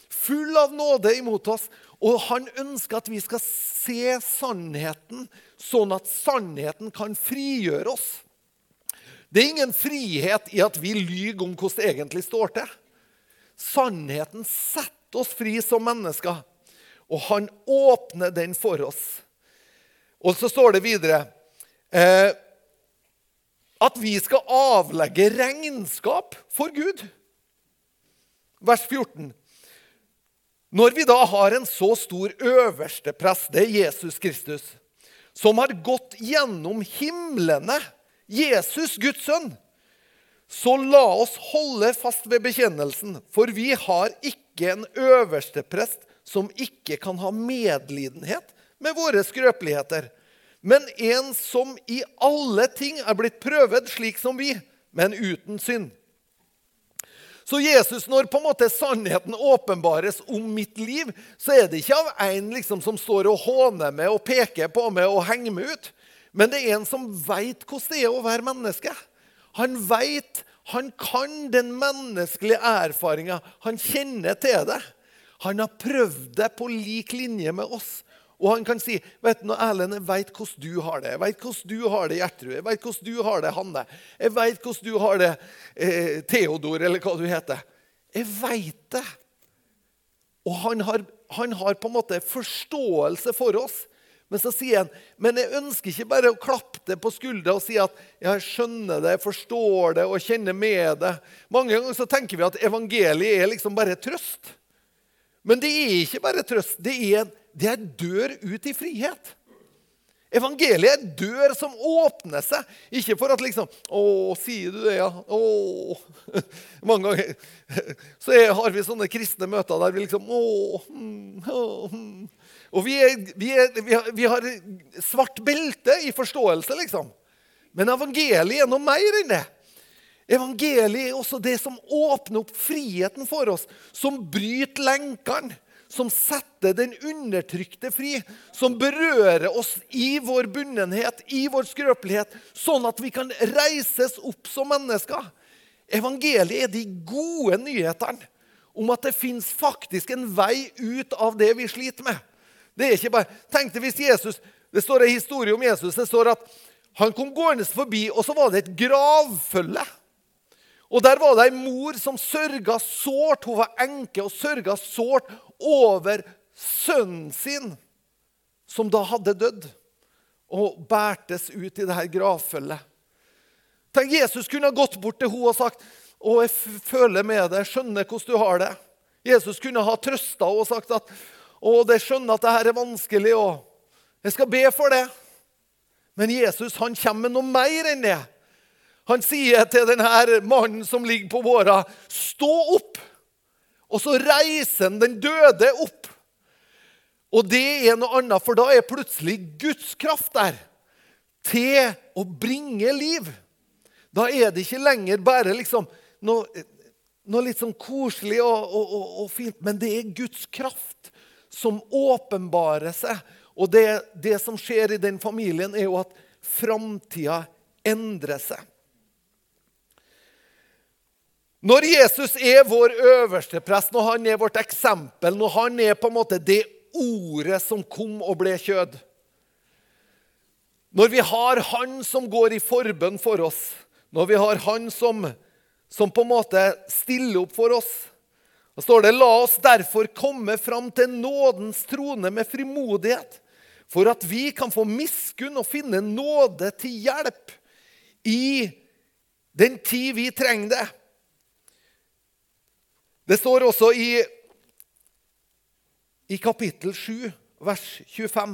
Full 0.10 0.56
av 0.58 0.74
nåde 0.74 1.14
imot 1.18 1.50
oss. 1.54 1.68
Og 2.02 2.20
han 2.28 2.48
ønsker 2.62 3.00
at 3.00 3.10
vi 3.10 3.20
skal 3.22 3.42
se 3.42 4.18
sannheten, 4.24 5.26
sånn 5.58 5.94
at 5.96 6.10
sannheten 6.10 6.94
kan 6.94 7.18
frigjøre 7.18 7.94
oss. 7.94 8.08
Det 9.30 9.44
er 9.44 9.54
ingen 9.56 9.74
frihet 9.76 10.52
i 10.56 10.62
at 10.64 10.78
vi 10.80 10.94
lyver 10.96 11.44
om 11.44 11.56
hvordan 11.58 11.82
det 11.82 11.90
egentlig 11.92 12.24
står 12.26 12.54
til. 12.60 12.76
Sannheten 13.58 14.46
setter 14.48 15.22
oss 15.22 15.34
fri 15.36 15.58
som 15.66 15.84
mennesker, 15.84 16.44
og 17.08 17.24
han 17.28 17.50
åpner 17.66 18.32
den 18.34 18.54
for 18.58 18.82
oss. 18.86 19.02
Og 20.22 20.38
så 20.38 20.50
står 20.52 20.78
det 20.78 20.86
videre 20.86 21.24
eh, 21.92 22.32
at 23.84 23.98
vi 24.02 24.16
skal 24.22 24.46
avlegge 24.50 25.30
regnskap 25.36 26.36
for 26.54 26.74
Gud. 26.74 27.04
Vers 28.64 28.86
14. 28.90 29.32
Når 30.74 30.96
vi 30.98 31.06
da 31.08 31.18
har 31.30 31.56
en 31.56 31.66
så 31.70 31.94
stor 31.96 32.34
øverste 32.44 33.14
prest, 33.16 33.52
det 33.54 33.64
er 33.64 33.76
Jesus 33.86 34.18
Kristus, 34.20 34.66
som 35.38 35.62
har 35.62 35.72
gått 35.86 36.18
gjennom 36.20 36.82
himlene, 36.82 37.78
Jesus, 38.28 38.98
Guds 39.00 39.24
sønn, 39.24 39.54
så 40.48 40.76
la 40.80 41.04
oss 41.22 41.36
holde 41.52 41.94
fast 41.96 42.28
ved 42.28 42.44
bekjennelsen, 42.44 43.20
for 43.32 43.52
vi 43.52 43.72
har 43.78 44.12
ikke 44.26 44.74
en 44.74 44.86
øverste 44.96 45.64
prest 45.64 46.04
som 46.28 46.50
ikke 46.56 46.98
kan 47.00 47.20
ha 47.22 47.32
medlidenhet 47.32 48.52
med 48.84 48.96
våre 48.98 49.24
skrøpeligheter, 49.24 50.10
men 50.68 50.84
en 50.98 51.32
som 51.38 51.78
i 51.88 52.02
alle 52.20 52.66
ting 52.76 53.00
er 53.00 53.16
blitt 53.16 53.40
prøvd 53.40 53.88
slik 53.88 54.18
som 54.20 54.36
vi, 54.36 54.52
men 54.92 55.14
uten 55.16 55.62
synd. 55.64 55.94
Så 57.48 57.62
Jesus, 57.64 58.10
når 58.12 58.28
på 58.28 58.42
en 58.42 58.48
måte 58.50 58.68
sannheten 58.68 59.32
åpenbares 59.32 60.20
om 60.28 60.50
mitt 60.52 60.76
liv, 60.76 61.14
så 61.40 61.54
er 61.56 61.70
det 61.72 61.80
ikke 61.80 61.96
av 61.96 62.10
en 62.26 62.50
liksom 62.52 62.82
som 62.84 62.98
står 63.00 63.30
og 63.32 63.40
håner 63.46 63.94
meg 63.96 64.12
og 64.12 64.26
peker 64.28 64.68
på 64.68 64.90
meg 64.92 65.08
og 65.08 65.24
henger 65.30 65.56
meg 65.56 65.72
ut. 65.72 65.88
Men 66.36 66.52
det 66.52 66.60
er 66.66 66.76
en 66.76 66.90
som 66.90 67.08
veit 67.08 67.64
hvordan 67.64 67.94
det 67.94 68.02
er 68.04 68.12
å 68.12 68.26
være 68.26 68.48
menneske. 68.50 68.92
Han 69.62 69.80
veit, 69.88 70.44
han 70.74 70.92
kan 71.00 71.48
den 71.54 71.72
menneskelige 71.80 72.60
erfaringa. 72.60 73.40
Han 73.64 73.80
kjenner 73.80 74.36
til 74.36 74.68
det. 74.68 74.82
Han 75.48 75.64
har 75.64 75.80
prøvd 75.80 76.34
det 76.36 76.52
på 76.60 76.68
lik 76.68 77.16
linje 77.16 77.56
med 77.56 77.72
oss. 77.80 78.02
Og 78.38 78.52
han 78.52 78.66
kan 78.66 78.80
si 78.82 79.00
vet 79.26 79.42
du, 79.42 79.54
Erlend, 79.56 79.96
jeg 79.98 80.06
veit 80.06 80.32
hvordan 80.36 80.62
du 80.62 80.82
har 80.86 81.02
det. 81.02 81.14
Jeg 81.16 81.22
veit 81.24 81.44
hvordan 81.44 81.72
du 81.72 81.90
har 81.90 82.12
det, 82.12 82.20
Gjertrud. 82.22 82.54
Jeg 82.54 82.66
veit 82.68 82.86
hvordan 82.86 83.08
du 83.08 83.24
har 83.26 83.44
det, 83.44 83.54
Hanne. 83.56 83.84
Jeg 84.22 84.36
veit 84.36 84.68
hvordan 84.68 84.88
du 84.88 85.00
har 85.02 85.22
det, 85.24 85.32
eh, 85.76 86.12
Theodor, 86.30 86.86
eller 86.86 87.02
hva 87.02 87.16
du 87.18 87.26
heter. 87.26 87.64
Jeg 88.14 88.30
veit 88.38 88.84
det. 88.94 89.06
Og 90.48 90.56
han 90.64 90.84
har, 90.86 91.06
han 91.36 91.56
har, 91.60 91.78
på 91.82 91.90
en 91.90 91.98
måte 91.98 92.22
forståelse 92.24 93.34
for 93.36 93.58
oss. 93.60 93.86
Men 94.28 94.42
så 94.44 94.52
sier 94.52 94.84
han 94.84 94.90
men 95.24 95.40
jeg 95.40 95.56
ønsker 95.56 95.92
ikke 95.94 96.10
bare 96.12 96.32
å 96.34 96.40
klappe 96.40 96.82
det 96.88 96.98
på 97.00 97.12
skuldra 97.16 97.56
og 97.56 97.64
si 97.64 97.78
at 97.80 97.94
jeg 98.24 98.44
skjønner 98.44 99.00
det, 99.00 99.14
jeg 99.16 99.24
forstår 99.24 99.98
det 100.02 100.04
og 100.08 100.24
kjenner 100.24 100.56
med 100.56 101.00
det. 101.00 101.14
Mange 101.54 101.74
ganger 101.74 101.96
så 101.96 102.08
tenker 102.10 102.40
vi 102.40 102.48
at 102.48 102.60
evangeliet 102.68 103.42
er 103.42 103.52
liksom 103.54 103.76
bare 103.78 103.96
trøst. 103.96 104.52
Men 105.48 105.64
det 105.64 105.72
er 105.72 105.94
ikke 106.02 106.24
bare 106.26 106.44
trøst. 106.44 106.76
Det 106.84 106.96
er 107.08 107.22
en 107.24 107.32
det 107.58 107.74
er 107.74 107.86
dør 108.00 108.38
ut 108.46 108.70
i 108.70 108.76
frihet. 108.78 109.34
Evangeliet 110.38 110.92
er 110.92 111.04
dør 111.18 111.54
som 111.56 111.72
åpner 111.74 112.44
seg. 112.44 112.66
Ikke 113.00 113.16
for 113.20 113.32
at 113.32 113.42
liksom 113.42 113.68
Å, 113.88 114.02
sier 114.40 114.74
du 114.76 114.82
det, 114.84 114.98
ja? 115.00 115.08
Å. 115.08 115.40
Mange 116.90 117.14
ganger 117.14 117.94
så 118.24 118.36
har 118.60 118.74
vi 118.76 118.84
sånne 118.84 119.08
kristne 119.12 119.48
møter 119.50 119.80
der 119.80 119.96
vi 119.96 120.04
liksom 120.04 120.28
Å. 120.28 120.42
å, 121.48 121.62
hmm. 121.94 122.26
Og 122.76 122.84
vi, 122.84 122.98
er, 123.00 123.14
vi, 123.40 123.54
er, 123.56 123.72
vi, 123.80 123.94
har, 123.96 124.10
vi, 124.14 124.26
har, 124.28 124.50
svart 125.00 125.40
belte 125.48 125.96
i 126.04 126.12
forståelse, 126.12 126.76
liksom. 126.82 127.08
Men 127.78 127.94
evangeliet 127.94 128.66
er 128.66 128.68
noe 128.68 128.84
mer 128.84 129.22
enn 129.22 129.32
det. 129.32 129.46
Evangeliet 130.28 131.14
er 131.14 131.16
også 131.16 131.40
det 131.40 131.56
som 131.62 131.78
åpner 131.80 132.42
opp 132.42 132.52
friheten 132.52 133.30
for 133.30 133.48
oss, 133.54 133.64
som 133.96 134.20
bryter 134.28 134.84
lenkene 134.84 135.56
som 135.88 136.10
setter 136.12 136.76
den 136.76 136.94
undertrykte 137.08 137.92
fri, 137.96 138.18
som 138.56 138.78
berører 138.80 139.48
oss 139.50 139.78
i 139.90 140.18
vår 140.24 140.50
bunnenhet, 140.54 141.24
i 141.28 141.48
vår 141.52 141.68
skrøpelighet, 141.70 142.34
sånn 142.58 142.86
at 142.90 143.00
vi 143.04 143.12
kan 143.14 143.32
reises 143.56 144.18
opp 144.20 144.50
som 144.52 144.70
mennesker. 144.72 145.30
Evangeliet 145.88 146.68
er 146.68 146.72
de 146.72 146.84
gode 147.08 147.62
nyhetene 147.64 148.28
om 148.78 148.92
at 148.94 149.08
det 149.08 149.16
fins 149.18 149.48
faktisk 149.56 150.12
en 150.14 150.28
vei 150.38 150.68
ut 150.78 151.16
av 151.18 151.38
det 151.40 151.54
vi 151.58 151.70
sliter 151.72 152.06
med. 152.06 152.18
Det 152.78 152.86
er 152.86 152.98
ikke 153.00 153.14
bare, 153.16 153.40
Tenk 153.50 153.74
deg 153.74 153.88
hvis 153.88 154.04
Jesus, 154.06 154.42
Det 154.68 154.84
står 154.84 155.06
en 155.06 155.16
historie 155.16 155.54
om 155.56 155.64
Jesus. 155.64 155.96
Det 155.96 156.06
står 156.06 156.34
at 156.34 156.42
han 157.00 157.14
kom 157.16 157.30
gående 157.34 157.66
forbi, 157.66 158.10
og 158.12 158.26
så 158.26 158.34
var 158.36 158.52
det 158.52 158.66
et 158.66 158.74
gravfølge. 158.78 159.86
Og 160.88 161.04
Der 161.04 161.20
var 161.20 161.36
det 161.36 161.50
ei 161.50 161.56
mor 161.56 161.98
som 162.00 162.18
sørga 162.18 162.78
sårt. 162.80 163.46
Hun 163.46 163.60
var 163.60 163.74
enke 163.84 164.24
og 164.24 164.32
sørga 164.32 164.78
sårt 164.80 165.28
over 165.60 166.24
sønnen 166.56 167.32
sin, 167.36 167.76
som 168.68 168.90
da 168.90 169.04
hadde 169.06 169.36
dødd, 169.38 169.68
og 170.48 170.80
bærtes 170.88 171.50
ut 171.52 171.80
i 171.80 171.86
det 171.86 171.96
her 171.96 172.08
gravfølget. 172.12 172.80
Tenk, 173.96 174.14
Jesus 174.14 174.48
kunne 174.48 174.70
ha 174.70 174.76
gått 174.76 175.00
bort 175.02 175.20
til 175.20 175.32
henne 175.32 175.52
og 175.52 175.58
sagt 175.58 175.84
å, 176.18 176.40
jeg 176.44 176.52
føler 176.86 177.26
med 177.26 177.52
deg, 177.52 177.68
skjønner 177.68 178.08
hvordan 178.08 178.32
du 178.32 178.42
har 178.42 178.62
det. 178.64 178.74
Jesus 179.28 179.60
kunne 179.62 179.84
ha 179.84 179.96
trøsta 180.00 180.48
henne 180.48 180.64
og 180.64 180.70
sagt 180.70 180.94
at 180.96 181.12
å, 181.58 181.82
jeg 181.82 182.04
skjønner 182.04 182.38
at 182.38 182.46
det 182.46 182.54
her 182.54 182.70
er 182.72 182.78
vanskelig, 182.78 183.34
og 183.36 183.64
jeg 184.26 184.36
skal 184.38 184.50
be 184.52 184.64
for 184.76 184.94
det. 184.94 185.04
Men 186.18 186.34
Jesus 186.34 186.78
han 186.82 186.96
kommer 186.98 187.28
med 187.28 187.36
noe 187.36 187.46
mer 187.46 187.92
enn 187.92 188.06
det. 188.06 188.18
Han 189.08 189.24
sier 189.24 189.68
til 189.72 189.88
denne 189.88 190.42
mannen 190.44 190.84
som 190.86 191.06
ligger 191.08 191.30
på 191.32 191.42
våra, 191.46 191.84
'Stå 192.08 192.54
opp!' 192.76 193.00
Og 193.88 194.02
så 194.04 194.18
reiser 194.20 194.90
han 194.90 195.00
den 195.00 195.20
døde 195.24 195.72
opp. 195.80 196.08
Og 197.32 197.48
det 197.48 197.88
er 197.88 197.96
noe 198.00 198.20
annet, 198.20 198.44
for 198.44 198.56
da 198.56 198.68
er 198.72 198.88
plutselig 198.88 199.38
Guds 199.60 199.96
kraft 200.00 200.34
der 200.36 200.56
til 201.48 201.94
å 202.18 202.24
bringe 202.28 202.92
liv. 202.96 203.30
Da 204.12 204.28
er 204.28 204.52
det 204.52 204.66
ikke 204.66 204.84
lenger 204.84 205.24
bare 205.24 205.56
liksom 205.56 205.88
noe, 206.28 206.64
noe 207.28 207.46
litt 207.48 207.60
sånn 207.60 207.76
koselig 207.80 208.40
og, 208.44 208.64
og, 208.68 208.94
og, 208.98 209.10
og, 209.24 209.32
fint, 209.32 209.60
men 209.64 209.80
det 209.80 209.92
er 210.00 210.16
Guds 210.16 210.48
kraft 210.52 211.12
som 211.54 211.80
åpenbarer 211.92 212.96
seg. 212.96 213.20
Og 213.58 213.72
det, 213.74 213.86
det 214.16 214.38
som 214.44 214.58
skjer 214.60 214.96
i 214.96 215.02
den 215.02 215.20
familien, 215.20 215.76
er 215.76 215.88
jo 215.88 215.98
at 216.00 216.12
framtida 216.44 217.46
endrer 217.88 218.42
seg. 218.42 218.62
Når 221.66 221.88
Jesus 221.90 222.36
er 222.38 222.68
vår 222.68 222.94
øverste 222.94 223.60
prest, 223.66 223.92
når 223.94 224.12
han 224.12 224.28
er 224.30 224.38
vårt 224.38 224.60
eksempel, 224.62 225.38
når 225.38 225.54
han 225.56 225.80
er 225.82 225.98
på 225.98 226.12
en 226.12 226.18
måte 226.20 226.38
det 226.38 226.64
ordet 226.98 227.60
som 227.64 227.82
kom 227.84 228.22
og 228.22 228.38
ble 228.40 228.56
kjød 228.58 228.96
Når 230.98 231.10
vi 231.14 231.20
har 231.22 231.60
han 231.74 232.00
som 232.06 232.30
går 232.30 232.56
i 232.58 232.62
forbønn 232.64 233.18
for 233.22 233.42
oss, 233.42 233.74
når 234.10 234.30
vi 234.30 234.38
har 234.40 234.62
han 234.64 234.88
som, 234.94 235.28
som 235.90 236.14
på 236.14 236.24
en 236.24 236.32
måte 236.32 236.64
stiller 236.90 237.42
opp 237.44 237.54
for 237.54 237.74
oss 237.76 237.92
da 238.78 238.84
står 238.86 239.08
det, 239.08 239.12
La 239.18 239.28
oss 239.42 239.56
derfor 239.58 240.06
komme 240.14 240.54
fram 240.62 240.92
til 240.94 241.10
nådens 241.10 241.80
trone 241.90 242.30
med 242.30 242.46
frimodighet, 242.46 243.40
for 243.90 244.06
at 244.06 244.22
vi 244.30 244.52
kan 244.54 244.70
få 244.70 244.84
miskunn 244.86 245.58
og 245.58 245.66
finne 245.66 245.98
nåde 246.06 246.70
til 246.78 246.94
hjelp 247.08 247.56
i 248.30 248.70
den 249.58 249.80
tid 249.82 250.14
vi 250.20 250.28
trenger 250.30 250.76
det. 250.76 250.86
Det 253.28 253.36
står 253.38 253.66
også 253.68 253.92
i, 253.92 254.12
i 256.32 256.38
kapittel 256.40 256.94
7, 256.96 257.28
vers 257.60 257.86
25. 258.08 258.54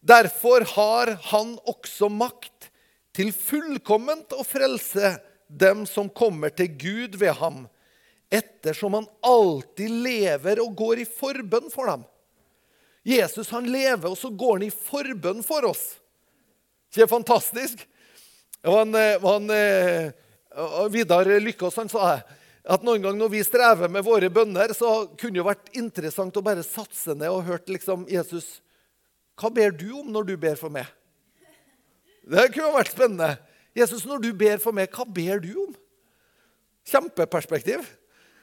Derfor 0.00 0.62
har 0.74 1.16
han 1.32 1.56
også 1.66 2.06
makt 2.06 2.68
til 3.14 3.32
fullkomment 3.34 4.34
å 4.38 4.44
frelse 4.46 5.16
dem 5.50 5.82
som 5.90 6.06
kommer 6.14 6.54
til 6.54 6.70
Gud 6.78 7.18
ved 7.18 7.34
ham 7.40 7.64
ettersom 8.32 8.94
han 8.96 9.08
alltid 9.26 9.90
lever 10.04 10.62
og 10.62 10.76
går 10.78 11.02
i 11.02 11.08
forbønn 11.18 11.66
for 11.72 11.90
dem. 11.90 12.04
Jesus 13.04 13.50
han 13.50 13.66
lever, 13.66 14.06
og 14.08 14.16
så 14.16 14.30
går 14.30 14.60
han 14.60 14.68
i 14.68 14.72
forbønn 14.72 15.42
for 15.44 15.66
oss. 15.68 15.82
Ikke 16.92 17.10
fantastisk? 17.10 17.82
Han, 18.62 18.94
han, 18.94 19.50
eh, 19.50 20.14
Vidar 20.94 21.26
Lykkås 21.42 21.76
han 21.82 21.90
sa 21.90 22.20
at 22.62 22.84
noen 22.86 23.02
gang 23.02 23.16
når 23.18 23.30
vi 23.32 23.42
strever 23.42 23.90
med 23.90 24.04
våre 24.06 24.28
bønner, 24.30 24.70
så 24.76 25.08
kunne 25.18 25.40
det 25.40 25.46
vært 25.46 25.72
interessant 25.78 26.36
å 26.38 26.44
bare 26.44 26.62
satse 26.66 27.16
ned 27.18 27.30
og 27.32 27.46
hørt 27.48 27.70
liksom, 27.72 28.04
Jesus, 28.10 28.60
hva 29.38 29.50
ber 29.50 29.74
du 29.74 29.88
om 29.98 30.12
når 30.14 30.28
du 30.30 30.36
ber 30.38 30.58
for 30.60 30.70
meg? 30.70 30.86
Det 32.22 32.52
kunne 32.54 32.74
vært 32.76 32.92
spennende. 32.94 33.32
Jesus, 33.74 34.04
når 34.06 34.22
du 34.22 34.30
ber 34.36 34.60
for 34.62 34.76
meg, 34.76 34.92
hva 34.94 35.06
ber 35.08 35.42
du 35.42 35.50
om? 35.64 35.72
Kjempeperspektiv. 36.86 37.82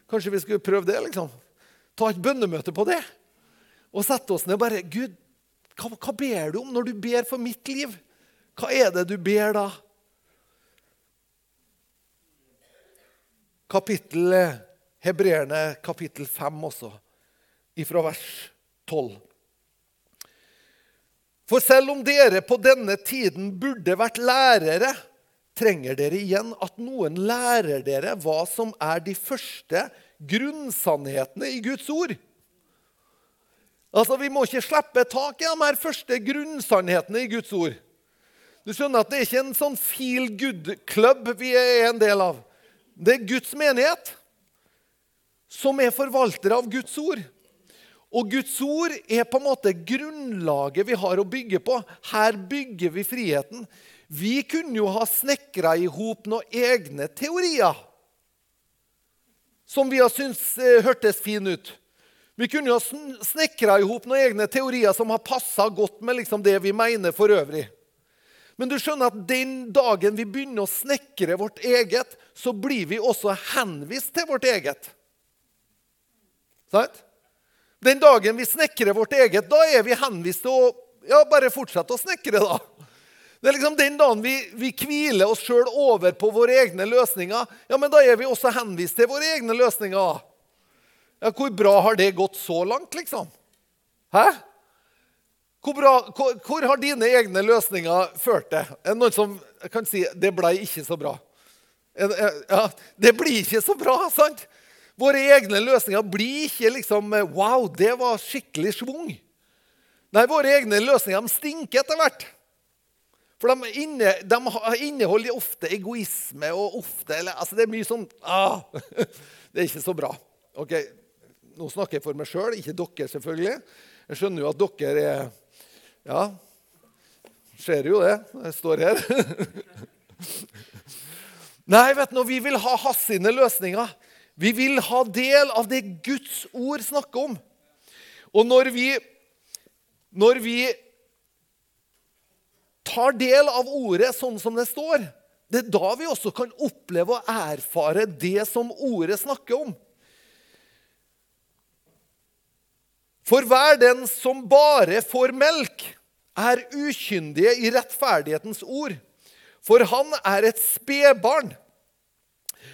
Kanskje 0.09 0.33
vi 0.33 0.41
skulle 0.43 0.63
prøve 0.63 0.89
det? 0.89 0.97
liksom? 1.05 1.29
Ta 1.95 2.09
et 2.11 2.19
bønnemøte 2.19 2.73
på 2.75 2.83
det. 2.89 2.99
Og 3.95 4.03
sette 4.05 4.35
oss 4.35 4.45
ned 4.47 4.57
og 4.57 4.63
bare 4.65 4.83
Gud, 4.83 5.15
hva, 5.79 5.93
hva 5.95 6.13
ber 6.15 6.51
du 6.53 6.59
om 6.61 6.73
når 6.73 6.89
du 6.89 6.93
ber 6.99 7.27
for 7.29 7.41
mitt 7.41 7.71
liv? 7.71 7.93
Hva 8.59 8.71
er 8.75 8.91
det 8.93 9.05
du 9.07 9.15
ber 9.21 9.55
da? 9.55 9.69
Kapittel 13.69 14.33
Hebreerne 14.99 15.75
kapittel 15.85 16.25
5 16.27 16.63
også, 16.67 16.89
ifra 17.77 18.01
vers 18.03 18.23
12. 18.89 19.13
For 21.49 21.61
selv 21.63 21.93
om 21.93 22.01
dere 22.05 22.41
på 22.45 22.57
denne 22.61 22.97
tiden 22.97 23.51
burde 23.61 23.95
vært 23.97 24.17
lærere, 24.21 24.89
trenger 25.57 25.95
dere 25.99 26.17
igjen 26.17 26.51
at 26.63 26.81
noen 26.81 27.17
lærer 27.29 27.83
dere 27.85 28.15
hva 28.21 28.41
som 28.49 28.73
er 28.81 29.03
de 29.05 29.15
første 29.17 29.85
grunnsannhetene 30.19 31.53
i 31.53 31.61
Guds 31.63 31.87
ord. 31.93 32.15
Altså, 33.93 34.17
Vi 34.17 34.29
må 34.29 34.43
ikke 34.45 34.65
slippe 34.65 35.05
tak 35.09 35.41
i 35.41 35.47
de 35.47 35.65
her 35.65 35.79
første 35.79 36.19
grunnsannhetene 36.25 37.23
i 37.25 37.31
Guds 37.31 37.53
ord. 37.53 37.77
Du 38.65 38.73
skjønner 38.73 39.01
at 39.01 39.09
Det 39.09 39.17
er 39.17 39.25
ikke 39.29 39.45
en 39.45 39.57
sånn 39.57 39.77
feel 39.77 40.29
good-klubb 40.37 41.33
vi 41.39 41.55
er 41.57 41.89
en 41.89 42.01
del 42.01 42.21
av. 42.21 42.45
Det 42.99 43.15
er 43.15 43.27
Guds 43.27 43.53
menighet 43.55 44.11
som 45.49 45.79
er 45.79 45.95
forvaltere 45.95 46.57
av 46.59 46.67
Guds 46.69 46.97
ord. 46.99 47.21
Og 48.09 48.31
Guds 48.33 48.55
ord 48.65 48.93
er 49.07 49.27
på 49.29 49.39
en 49.39 49.45
måte 49.45 49.71
grunnlaget 49.73 50.87
vi 50.87 50.97
har 50.97 51.21
å 51.21 51.27
bygge 51.27 51.61
på. 51.63 51.77
Her 52.11 52.37
bygger 52.51 52.91
vi 52.95 53.05
friheten. 53.07 53.63
Vi 54.09 54.41
kunne 54.43 54.75
jo 54.75 54.89
ha 54.91 55.05
snekra 55.07 55.75
i 55.77 55.85
hop 55.85 56.27
noen 56.27 56.45
egne 56.49 57.07
teorier 57.13 57.77
som 59.69 59.89
vi 59.89 59.99
har 60.01 60.09
syntes 60.09 60.57
eh, 60.57 60.81
hørtes 60.81 61.19
fine 61.21 61.53
ut. 61.53 61.75
Vi 62.39 62.47
kunne 62.49 62.71
jo 62.71 62.79
ha 62.79 63.25
snekra 63.25 63.75
i 63.77 63.85
hop 63.85 64.07
noen 64.09 64.23
egne 64.23 64.47
teorier 64.49 64.95
som 64.97 65.11
har 65.13 65.21
passa 65.21 65.67
godt 65.69 66.01
med 66.01 66.17
liksom 66.17 66.41
det 66.41 66.55
vi 66.63 66.73
mener 66.73 67.13
for 67.13 67.29
øvrig. 67.29 67.67
Men 68.59 68.67
du 68.67 68.75
skjønner 68.75 69.07
at 69.07 69.19
den 69.23 69.69
dagen 69.71 70.17
vi 70.17 70.25
begynner 70.27 70.65
å 70.65 70.67
snekre 70.67 71.37
vårt 71.39 71.61
eget, 71.63 72.17
så 72.35 72.51
blir 72.51 72.89
vi 72.89 72.97
også 72.99 73.31
henvist 73.53 74.11
til 74.17 74.27
vårt 74.27 74.43
eget. 74.51 74.89
Sant? 76.67 77.05
Den 77.79 78.01
dagen 78.03 78.35
vi 78.35 78.43
snekrer 78.45 78.91
vårt 78.97 79.15
eget, 79.15 79.47
da 79.47 79.61
er 79.71 79.85
vi 79.87 79.95
henvist 79.95 80.43
til 80.43 80.51
å 80.51 80.73
ja, 81.07 81.21
bare 81.31 81.47
fortsette 81.53 81.95
å 81.95 82.01
snekre. 82.01 82.41
da. 82.43 82.59
Det 83.39 83.47
er 83.47 83.55
liksom 83.55 83.77
Den 83.79 83.95
dagen 83.97 84.21
vi, 84.21 84.35
vi 84.59 84.73
hviler 84.75 85.31
oss 85.31 85.45
sjøl 85.47 85.71
over 85.71 86.11
på 86.19 86.27
våre 86.35 86.59
egne 86.65 86.83
løsninger, 86.89 87.47
ja, 87.71 87.79
men 87.79 87.91
da 87.91 88.03
er 88.03 88.19
vi 88.19 88.27
også 88.27 88.51
henvist 88.59 88.99
til 88.99 89.07
våre 89.07 89.37
egne 89.37 89.55
løsninger. 89.55 90.19
Ja, 91.23 91.31
Hvor 91.31 91.55
bra 91.55 91.77
har 91.87 91.95
det 91.95 92.11
gått 92.19 92.35
så 92.35 92.65
langt, 92.67 92.91
liksom? 92.91 93.31
Hæ? 94.11 94.27
Hvor, 95.59 95.75
bra, 95.75 95.93
hvor, 96.15 96.35
hvor 96.45 96.67
har 96.71 96.79
dine 96.79 97.07
egne 97.19 97.41
løsninger 97.43 98.13
ført 98.19 98.47
deg? 98.53 98.69
Er 98.83 98.93
det 98.93 98.99
noen 99.01 99.15
som 99.15 99.35
kan 99.73 99.87
si 99.87 100.05
det 100.15 100.31
ble 100.35 100.53
ikke 100.63 100.85
så 100.87 100.95
bra? 100.99 101.17
Ja, 101.99 102.69
Det 102.95 103.11
blir 103.17 103.41
ikke 103.41 103.61
så 103.63 103.75
bra, 103.75 103.97
sant? 104.13 104.45
Våre 104.99 105.19
egne 105.35 105.59
løsninger 105.63 106.03
blir 106.11 106.45
ikke 106.47 106.71
liksom 106.77 107.11
Wow, 107.35 107.67
det 107.71 107.91
var 107.99 108.19
skikkelig 108.19 108.77
schwung. 108.79 109.11
Nei, 110.15 110.25
våre 110.31 110.55
egne 110.57 110.79
løsninger 110.81 111.27
de 111.27 111.31
stinker 111.31 111.83
etter 111.83 111.99
hvert. 111.99 112.25
For 113.39 113.51
de, 113.51 113.71
inne, 113.79 114.15
de 114.27 114.39
inneholder 114.83 115.35
ofte 115.35 115.69
egoisme 115.71 116.49
og 116.51 116.79
ofte 116.81 117.15
eller, 117.15 117.37
altså 117.39 117.55
Det 117.55 117.63
er 117.63 117.71
mye 117.71 117.87
sånn 117.87 118.03
ah, 118.27 118.65
Det 119.51 119.61
er 119.61 119.69
ikke 119.69 119.83
så 119.83 119.95
bra. 119.95 120.11
Ok, 120.59 120.75
Nå 121.59 121.67
snakker 121.71 121.97
jeg 121.97 122.03
for 122.05 122.15
meg 122.15 122.27
sjøl, 122.29 122.53
ikke 122.55 122.71
dere, 122.71 123.07
selvfølgelig. 123.11 123.55
Jeg 124.09 124.19
skjønner 124.19 124.45
jo 124.45 124.51
at 124.53 124.59
dere 124.79 125.01
er 125.03 125.25
Ja, 126.07 126.29
ser 127.59 127.87
jo 127.89 127.99
det. 128.03 128.15
når 128.33 128.45
Jeg 128.47 128.55
står 128.57 128.83
her. 128.85 129.01
Nei, 131.75 131.89
vet 131.97 132.13
du, 132.15 132.21
vi 132.25 132.39
vil 132.41 132.57
ha 132.57 132.75
hans 132.85 133.07
løsninger. 133.09 133.91
Vi 134.39 134.53
vil 134.55 134.79
ha 134.79 135.03
del 135.03 135.51
av 135.51 135.67
det 135.67 135.81
Guds 136.05 136.45
ord 136.55 136.81
snakker 136.81 137.29
om. 137.29 137.35
Og 138.31 138.45
når 138.47 138.71
vi, 138.71 138.87
når 140.15 140.39
vi 140.41 140.57
tar 142.87 143.13
del 143.19 143.51
av 143.51 143.67
ordet 143.67 144.13
sånn 144.15 144.39
som 144.41 144.55
det 144.57 144.69
står, 144.69 145.03
det 145.49 145.65
er 145.65 145.71
da 145.73 145.93
vi 145.97 146.07
også 146.09 146.31
kan 146.35 146.51
oppleve 146.61 147.17
og 147.17 147.29
erfare 147.33 148.05
det 148.07 148.47
som 148.47 148.71
ordet 148.71 149.19
snakker 149.19 149.57
om. 149.65 149.75
For 153.29 153.45
hver 153.45 153.77
den 153.77 154.07
som 154.09 154.41
bare 154.49 155.03
får 155.05 155.35
melk, 155.37 155.85
er 156.39 156.63
ukyndige 156.71 157.51
i 157.59 157.69
rettferdighetens 157.73 158.63
ord. 158.63 158.95
For 159.65 159.83
han 159.85 160.13
er 160.23 160.47
et 160.49 160.61
spedbarn. 160.61 161.51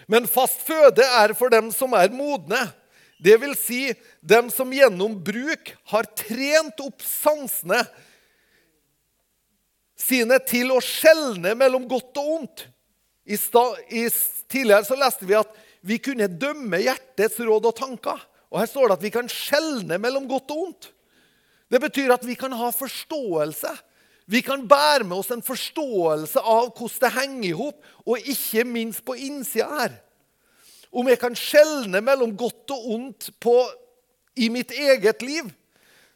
Men 0.08 0.30
fast 0.30 0.62
føde 0.66 1.04
er 1.04 1.34
for 1.38 1.52
dem 1.52 1.72
som 1.74 1.96
er 1.98 2.14
modne. 2.14 2.62
Det 3.18 3.36
vil 3.42 3.56
si 3.58 3.82
dem 4.22 4.52
som 4.54 4.72
gjennom 4.76 5.18
bruk 5.26 5.72
har 5.92 6.08
trent 6.20 6.82
opp 6.84 7.04
sansene 7.06 7.82
sine 9.98 10.38
til 10.46 10.74
å 10.76 10.82
skjelne 10.84 11.56
mellom 11.58 11.88
godt 11.90 12.22
og 12.22 12.32
ondt. 12.38 12.66
I, 13.26 13.40
sta, 13.42 13.72
i 13.90 14.06
tidligere 14.52 14.86
så 14.86 14.98
leste 15.00 15.26
vi 15.26 15.38
at 15.40 15.50
vi 15.86 15.98
kunne 16.02 16.28
dømme 16.30 16.78
hjertets 16.84 17.40
råd 17.42 17.72
og 17.72 17.78
tanker. 17.80 18.20
Og 18.52 18.60
Her 18.62 18.70
står 18.70 18.88
det 18.88 18.98
at 19.00 19.06
vi 19.06 19.14
kan 19.14 19.30
skjelne 19.32 19.98
mellom 20.02 20.28
godt 20.30 20.54
og 20.54 20.64
ondt. 20.68 20.90
Det 21.72 21.82
betyr 21.82 22.14
at 22.14 22.26
vi 22.28 22.38
kan 22.38 22.54
ha 22.54 22.70
forståelse. 22.72 23.72
Vi 24.26 24.42
kan 24.42 24.68
bære 24.68 25.06
med 25.06 25.18
oss 25.18 25.32
en 25.34 25.44
forståelse 25.46 26.42
av 26.42 26.72
hvordan 26.74 27.02
det 27.02 27.14
henger 27.14 27.48
i 27.50 27.58
hop, 27.58 27.78
og 28.06 28.32
ikke 28.34 28.66
minst 28.66 29.04
på 29.06 29.18
innsida 29.18 29.70
her. 29.70 30.00
Om 30.96 31.10
jeg 31.12 31.20
kan 31.22 31.36
skjelne 31.38 32.02
mellom 32.02 32.34
godt 32.38 32.72
og 32.74 32.90
ondt 32.96 33.30
på, 33.42 33.58
i 34.36 34.50
mitt 34.52 34.72
eget 34.72 35.22
liv. 35.24 35.46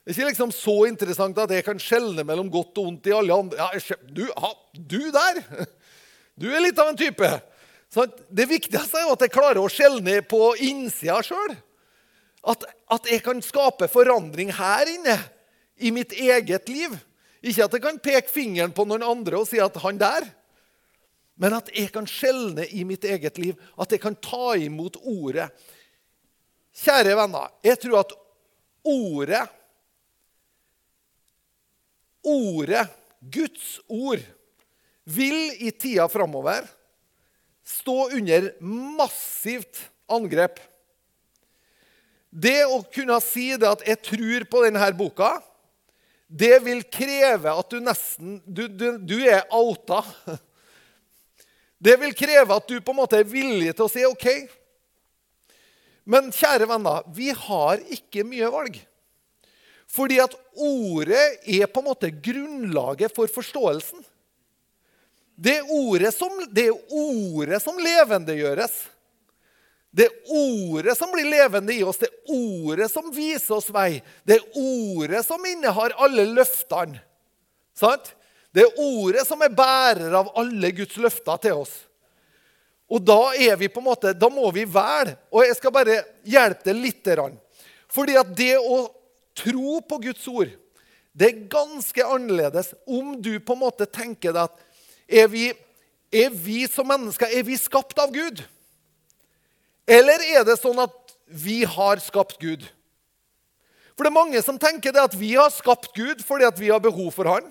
Det 0.04 0.12
er 0.12 0.18
ikke 0.18 0.32
liksom 0.32 0.52
så 0.52 0.74
interessant 0.90 1.38
at 1.38 1.52
jeg 1.54 1.64
kan 1.64 1.80
skjelne 1.80 2.26
mellom 2.26 2.50
godt 2.52 2.80
og 2.82 2.88
ondt 2.90 3.08
i 3.08 3.14
alle 3.16 3.36
andre. 3.36 3.60
Ja, 3.62 3.96
du, 4.10 4.26
ha, 4.36 4.54
du 4.74 5.02
der! 5.14 5.44
Du 6.40 6.48
er 6.48 6.64
litt 6.64 6.80
av 6.80 6.88
en 6.90 6.98
type. 7.00 7.30
Så 7.92 8.06
det 8.32 8.46
viktigste 8.50 8.96
er 8.96 9.08
jo 9.08 9.16
at 9.16 9.24
jeg 9.26 9.34
klarer 9.34 9.60
å 9.62 9.72
skjelne 9.72 10.22
på 10.24 10.54
innsida 10.64 11.18
sjøl. 11.26 11.52
At, 12.48 12.64
at, 12.92 13.08
jeg 13.12 13.24
kan 13.26 13.42
skape 13.44 13.90
forandring 13.92 14.54
her 14.56 14.92
inne, 14.94 15.18
i 15.80 15.92
mitt 15.96 16.12
eget 16.12 16.68
liv. 16.68 16.96
Ikke 17.40 17.64
at 17.64 17.76
jeg 17.76 17.84
kan 17.84 18.00
peke 18.04 18.32
fingeren 18.32 18.74
på 18.76 18.84
noen 18.88 19.04
andre 19.06 19.40
og 19.40 19.48
si 19.48 19.62
at 19.64 19.78
'han 19.80 20.00
der'. 20.00 20.28
Men 21.40 21.56
at 21.56 21.70
jeg 21.72 21.92
kan 21.96 22.08
skjelne 22.08 22.68
i 22.68 22.84
mitt 22.84 23.06
eget 23.08 23.38
liv. 23.40 23.56
At 23.80 23.92
jeg 23.92 24.02
kan 24.02 24.16
ta 24.16 24.58
imot 24.60 24.98
ordet. 25.00 25.48
Kjære 26.76 27.16
venner, 27.16 27.48
jeg 27.64 27.80
tror 27.80 28.00
at 28.00 28.12
ordet 28.84 29.48
Ordet, 32.20 32.84
Guds 33.32 33.80
ord, 33.88 34.20
vil 35.08 35.54
i 35.64 35.72
tida 35.72 36.08
framover 36.12 36.68
stå 37.64 38.10
under 38.18 38.50
massivt 38.62 39.80
angrep. 40.12 40.60
Det 42.30 42.62
å 42.70 42.84
kunne 42.94 43.18
si 43.26 43.58
det 43.58 43.70
at 43.70 43.82
'jeg 43.86 44.02
tror 44.06 44.46
på 44.46 44.64
denne 44.66 44.92
boka', 44.94 45.42
det 46.30 46.60
vil 46.64 46.84
kreve 46.84 47.50
at 47.58 47.70
du 47.70 47.80
nesten 47.80 48.42
Du, 48.46 48.68
du, 48.68 48.98
du 48.98 49.18
er 49.26 49.48
outa. 49.52 50.04
Det 51.82 51.96
vil 51.96 52.14
kreve 52.14 52.56
at 52.56 52.68
du 52.68 52.82
på 52.82 52.92
en 52.92 53.00
måte 53.00 53.18
er 53.18 53.24
villig 53.24 53.72
til 53.72 53.86
å 53.86 53.90
si 53.92 54.04
OK. 54.04 54.28
Men 56.04 56.28
kjære 56.34 56.68
venner, 56.68 57.06
vi 57.16 57.30
har 57.32 57.80
ikke 57.88 58.26
mye 58.28 58.50
valg. 58.52 58.76
Fordi 59.90 60.20
at 60.20 60.36
ordet 60.54 61.40
er 61.48 61.70
på 61.72 61.80
en 61.80 61.88
måte 61.88 62.12
grunnlaget 62.12 63.16
for 63.16 63.32
forståelsen. 63.32 64.04
Det 65.40 65.62
ordet 65.72 66.12
som, 66.14 66.34
det 66.52 66.68
er 66.68 66.92
ordet 66.92 67.62
som 67.64 67.80
levendegjøres. 67.80 68.76
Det 69.90 70.06
er 70.06 70.34
ordet 70.38 70.94
som 70.98 71.10
blir 71.12 71.26
levende 71.26 71.74
i 71.74 71.84
oss, 71.84 71.98
det 71.98 72.10
er 72.12 72.34
ordet 72.36 72.90
som 72.92 73.10
viser 73.14 73.56
oss 73.58 73.72
vei. 73.74 74.02
Det 74.24 74.38
er 74.38 74.60
ordet 74.62 75.24
som 75.26 75.46
innehar 75.50 75.96
alle 75.98 76.28
løftene. 76.30 77.02
Sant? 77.74 78.14
Det 78.54 78.66
er 78.66 78.82
ordet 78.82 79.26
som 79.28 79.42
er 79.46 79.54
bærer 79.54 80.14
av 80.18 80.32
alle 80.38 80.72
Guds 80.78 80.98
løfter 81.02 81.42
til 81.42 81.62
oss. 81.64 81.74
Og 82.90 83.02
da 83.06 83.36
er 83.38 83.58
vi 83.58 83.70
på 83.70 83.82
en 83.82 83.86
måte, 83.86 84.16
da 84.18 84.30
må 84.34 84.50
vi 84.54 84.66
velge. 84.66 85.14
Og 85.30 85.46
jeg 85.46 85.58
skal 85.60 85.74
bare 85.74 86.00
hjelpe 86.26 86.66
deg 86.72 86.80
litt. 86.82 87.10
Fordi 87.90 88.18
at 88.18 88.32
det 88.38 88.56
å 88.58 88.88
tro 89.38 89.78
på 89.86 90.00
Guds 90.08 90.26
ord, 90.30 90.50
det 91.14 91.30
er 91.30 91.44
ganske 91.52 92.06
annerledes 92.06 92.74
om 92.90 93.14
du 93.22 93.36
på 93.42 93.56
en 93.56 93.64
måte 93.66 93.86
tenker 93.90 94.34
deg 94.34 94.46
at 94.48 94.66
er 95.10 95.30
vi, 95.30 95.50
er 96.14 96.34
vi 96.34 96.64
som 96.70 96.88
mennesker 96.90 97.30
er 97.34 97.46
vi 97.46 97.58
skapt 97.58 97.98
av 98.02 98.14
Gud? 98.14 98.42
Eller 99.90 100.22
er 100.38 100.46
det 100.46 100.60
sånn 100.60 100.78
at 100.84 100.94
vi 101.26 101.64
har 101.66 102.02
skapt 102.04 102.38
Gud? 102.42 102.62
For 103.98 104.06
det 104.06 104.12
er 104.14 104.20
mange 104.20 104.42
som 104.46 104.60
tenker 104.62 104.94
det 104.96 105.02
at 105.02 105.16
vi 105.18 105.34
har 105.34 105.50
skapt 105.52 105.90
Gud 105.98 106.22
fordi 106.24 106.46
at 106.48 106.60
vi 106.62 106.70
har 106.70 106.80
behov 106.84 107.10
for 107.16 107.28
Han. 107.28 107.50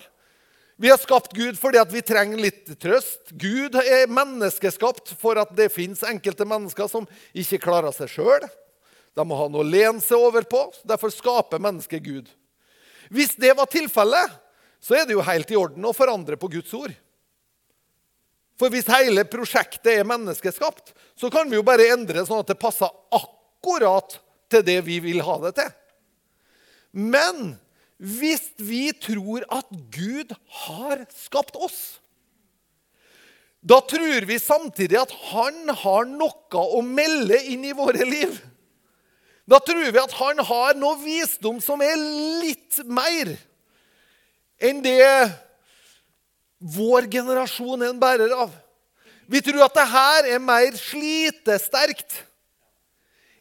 Vi 0.79 0.87
har 0.87 0.97
skapt 0.97 1.35
Gud 1.35 1.59
fordi 1.59 1.81
at 1.81 1.91
vi 1.91 2.01
trenger 2.01 2.39
litt 2.39 2.71
trøst. 2.79 3.33
Gud 3.35 3.75
er 3.83 4.07
menneskeskapt 4.07 5.11
for 5.19 5.37
at 5.41 5.51
det 5.57 5.67
fins 5.75 6.05
enkelte 6.07 6.47
mennesker 6.47 6.87
som 6.87 7.05
ikke 7.35 7.59
klarer 7.67 7.91
seg 7.93 8.09
sjøl. 8.13 8.47
De 9.11 9.25
må 9.27 9.35
ha 9.35 9.49
noe 9.51 9.65
å 9.65 9.67
lene 9.67 9.99
seg 9.99 10.23
over 10.23 10.47
på. 10.47 10.63
Derfor 10.87 11.11
skaper 11.11 11.59
mennesket 11.59 12.05
Gud. 12.05 12.31
Hvis 13.11 13.35
det 13.35 13.51
var 13.59 13.67
tilfellet, 13.67 14.39
så 14.79 14.95
er 14.95 15.05
det 15.05 15.17
jo 15.17 15.25
helt 15.27 15.51
i 15.51 15.59
orden 15.59 15.85
å 15.85 15.93
forandre 15.93 16.39
på 16.39 16.47
Guds 16.55 16.71
ord. 16.77 16.95
For 18.59 18.71
hvis 18.73 18.89
hele 18.91 19.23
prosjektet 19.29 19.93
er 19.93 20.07
menneskeskapt, 20.07 20.91
så 21.15 21.31
kan 21.31 21.47
vi 21.47 21.55
jo 21.55 21.65
bare 21.65 21.87
endre 21.93 22.25
sånn 22.27 22.43
at 22.43 22.51
det 22.51 22.59
passer 22.59 22.91
akkurat 23.15 24.17
til 24.51 24.65
det 24.67 24.81
vi 24.87 24.99
vil 25.03 25.23
ha 25.23 25.37
det 25.45 25.55
til. 25.61 25.71
Men 26.91 27.55
hvis 27.99 28.51
vi 28.57 28.89
tror 28.95 29.43
at 29.51 29.67
Gud 29.91 30.31
har 30.65 31.03
skapt 31.11 31.57
oss. 31.59 31.99
Da 33.59 33.81
tror 33.83 34.23
vi 34.27 34.37
samtidig 34.39 34.95
at 35.01 35.11
han 35.33 35.67
har 35.81 36.07
noe 36.07 36.63
å 36.79 36.79
melde 36.85 37.41
inn 37.51 37.65
i 37.67 37.75
våre 37.75 38.07
liv. 38.07 38.37
Da 39.49 39.59
tror 39.59 39.91
vi 39.91 39.99
at 39.99 40.15
han 40.15 40.39
har 40.47 40.79
noe 40.79 40.95
visdom 41.03 41.59
som 41.63 41.83
er 41.83 41.99
litt 42.39 42.79
mer 42.87 43.35
enn 44.59 44.79
det 44.83 45.03
vår 46.59 47.07
generasjon 47.11 47.81
er 47.81 47.93
en 47.93 48.01
bærer 48.01 48.33
av. 48.35 48.51
Vi 49.29 49.41
tror 49.45 49.63
at 49.67 49.77
det 49.77 49.87
her 49.91 50.27
er 50.35 50.41
mer 50.43 50.75
slitesterkt 50.77 52.23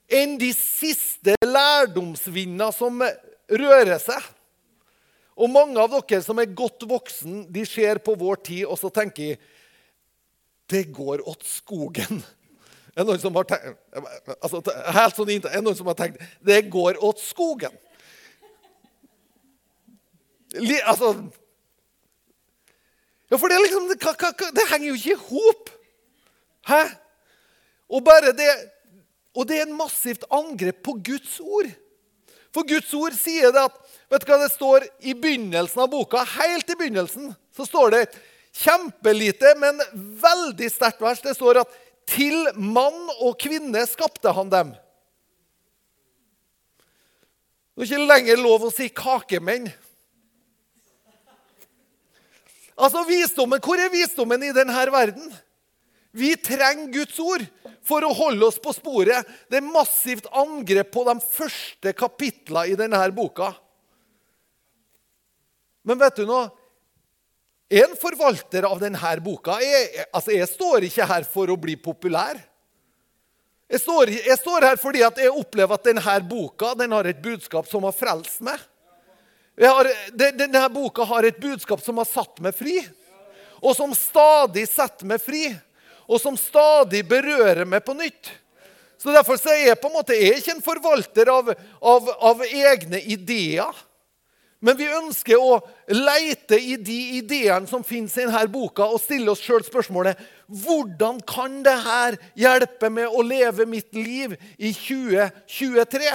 enn 0.08 0.36
de 0.40 0.50
siste 0.56 1.34
lærdomsvinda 1.44 2.70
som 2.72 3.02
rører 3.02 3.98
seg. 4.00 4.22
Og 5.38 5.50
mange 5.52 5.78
av 5.80 5.92
dere 5.92 6.22
som 6.24 6.38
er 6.40 6.50
godt 6.50 6.86
voksen, 6.88 7.44
de 7.52 7.64
ser 7.68 8.00
på 8.02 8.16
vår 8.18 8.40
tid 8.48 8.64
og 8.66 8.78
så 8.80 8.90
tenker 8.92 9.34
de, 9.34 9.54
det 10.68 10.84
går 10.92 11.22
åt 11.28 11.46
skogen. 11.48 12.20
Er 12.98 13.06
noen 13.06 13.20
som 13.22 13.36
har 13.38 13.46
tenkt, 13.48 13.76
altså, 14.42 14.60
sånn, 15.14 15.30
er 15.38 15.62
noen 15.62 15.76
som 15.78 15.88
har 15.88 15.96
tenkt 15.96 16.20
det 16.44 16.64
går 16.72 16.98
åt 17.04 17.22
skogen? 17.22 17.76
Altså 20.88 21.14
Ja, 23.28 23.36
for 23.36 23.52
det, 23.52 23.58
liksom, 23.60 23.88
det, 23.90 23.98
det 24.56 24.68
henger 24.70 24.88
jo 24.88 24.96
ikke 24.96 25.16
i 25.16 25.26
hop. 25.28 25.70
Hæ? 26.68 26.82
Og 27.88 28.04
det 28.36 28.48
Og 29.34 29.46
det 29.48 29.58
er 29.58 29.66
en 29.66 29.76
massivt 29.76 30.24
angrep 30.30 30.82
på 30.82 30.92
Guds 31.04 31.40
ord. 31.40 31.68
For 32.54 32.66
Guds 32.66 32.94
ord 32.94 33.14
sier 33.14 33.52
det 33.52 33.68
at 33.68 33.76
Vet 34.08 34.24
du 34.24 34.30
hva 34.30 34.38
det 34.40 34.52
står 34.54 34.86
i 35.04 35.12
begynnelsen 35.12 35.82
av 35.84 35.90
boka? 35.92 36.22
Helt 36.24 36.70
i 36.72 36.76
begynnelsen 36.80 37.34
så 37.52 37.66
står 37.68 37.90
det 37.92 38.04
kjempelite, 38.56 39.52
men 39.60 39.76
veldig 39.92 40.70
sterkt 40.72 41.02
vers. 41.04 41.20
Det 41.20 41.36
står 41.36 41.60
at 41.60 41.74
'til 42.08 42.48
mann 42.56 43.10
og 43.20 43.36
kvinne 43.36 43.84
skapte 43.86 44.32
han 44.32 44.48
dem'. 44.48 44.72
Det 47.76 47.84
er 47.84 47.92
ikke 47.92 48.08
lenger 48.08 48.36
lov 48.40 48.64
å 48.64 48.72
si 48.72 48.88
'kakemenn'. 48.88 49.68
Altså 52.78 53.02
visdommen, 53.08 53.60
Hvor 53.60 53.80
er 53.80 53.90
visdommen 53.90 54.42
i 54.46 54.54
denne 54.54 54.84
verden? 54.92 55.32
Vi 56.14 56.34
trenger 56.40 56.92
Guds 56.92 57.18
ord 57.20 57.44
for 57.84 58.04
å 58.04 58.14
holde 58.14 58.46
oss 58.46 58.58
på 58.62 58.72
sporet. 58.72 59.26
Det 59.50 59.60
er 59.60 59.66
massivt 59.66 60.28
angrep 60.32 60.90
på 60.94 61.04
de 61.08 61.16
første 61.20 61.92
kapitlene 61.92 62.72
i 62.72 62.78
denne 62.78 63.00
boka. 63.14 63.52
Men 65.84 66.00
vet 66.00 66.20
du 66.20 66.26
noe? 66.28 66.48
En 67.68 67.92
forvalter 68.00 68.64
av 68.64 68.78
denne 68.80 69.10
boka 69.20 69.58
jeg, 69.60 70.06
altså 70.08 70.32
jeg 70.32 70.48
står 70.48 70.86
ikke 70.88 71.08
her 71.10 71.26
for 71.28 71.50
å 71.52 71.58
bli 71.60 71.76
populær. 71.76 72.38
Jeg 73.68 73.82
står, 73.82 74.14
jeg 74.24 74.38
står 74.40 74.64
her 74.64 74.78
fordi 74.80 75.02
jeg 75.04 75.28
opplever 75.28 75.76
at 75.76 75.84
denne 75.90 76.14
boka 76.24 76.72
den 76.78 76.94
har 76.96 77.04
et 77.04 77.20
budskap 77.20 77.68
som 77.68 77.84
har 77.84 77.92
frelst 77.92 78.40
meg. 78.40 78.56
Har, 79.58 79.88
denne 80.14 80.68
boka 80.70 81.02
har 81.02 81.26
et 81.26 81.40
budskap 81.40 81.82
som 81.82 81.98
har 81.98 82.06
satt 82.06 82.38
meg 82.44 82.54
fri, 82.54 82.76
og 83.58 83.74
som 83.74 83.94
stadig 83.96 84.68
setter 84.70 85.08
meg 85.08 85.22
fri. 85.22 85.48
Og 86.08 86.20
som 86.22 86.38
stadig 86.40 87.02
berører 87.04 87.66
meg 87.68 87.82
på 87.84 87.92
nytt. 87.92 88.30
Så 88.98 89.12
Derfor 89.12 89.36
så 89.36 89.52
er 89.52 89.66
jeg 89.66 89.80
på 89.82 89.90
en 89.90 89.96
måte 89.98 90.16
jeg 90.16 90.38
ikke 90.40 90.54
en 90.56 90.64
forvalter 90.64 91.28
av, 91.30 91.50
av, 91.84 92.08
av 92.30 92.40
egne 92.46 93.02
ideer. 93.12 93.76
Men 94.58 94.74
vi 94.78 94.88
ønsker 94.90 95.38
å 95.38 95.60
leite 95.92 96.56
i 96.58 96.74
de 96.82 96.96
ideene 97.20 97.68
som 97.70 97.84
fins 97.86 98.16
i 98.16 98.24
denne 98.24 98.40
boka, 98.50 98.88
og 98.88 98.98
stille 99.02 99.30
oss 99.30 99.44
sjøl 99.44 99.62
spørsmålet 99.62 100.18
hvordan 100.64 101.20
kan 101.28 101.60
dette 101.62 102.18
hjelpe 102.40 102.90
med 102.90 103.06
å 103.12 103.22
leve 103.22 103.68
mitt 103.70 103.94
liv 103.94 104.34
i 104.56 104.72
2023? 104.72 106.10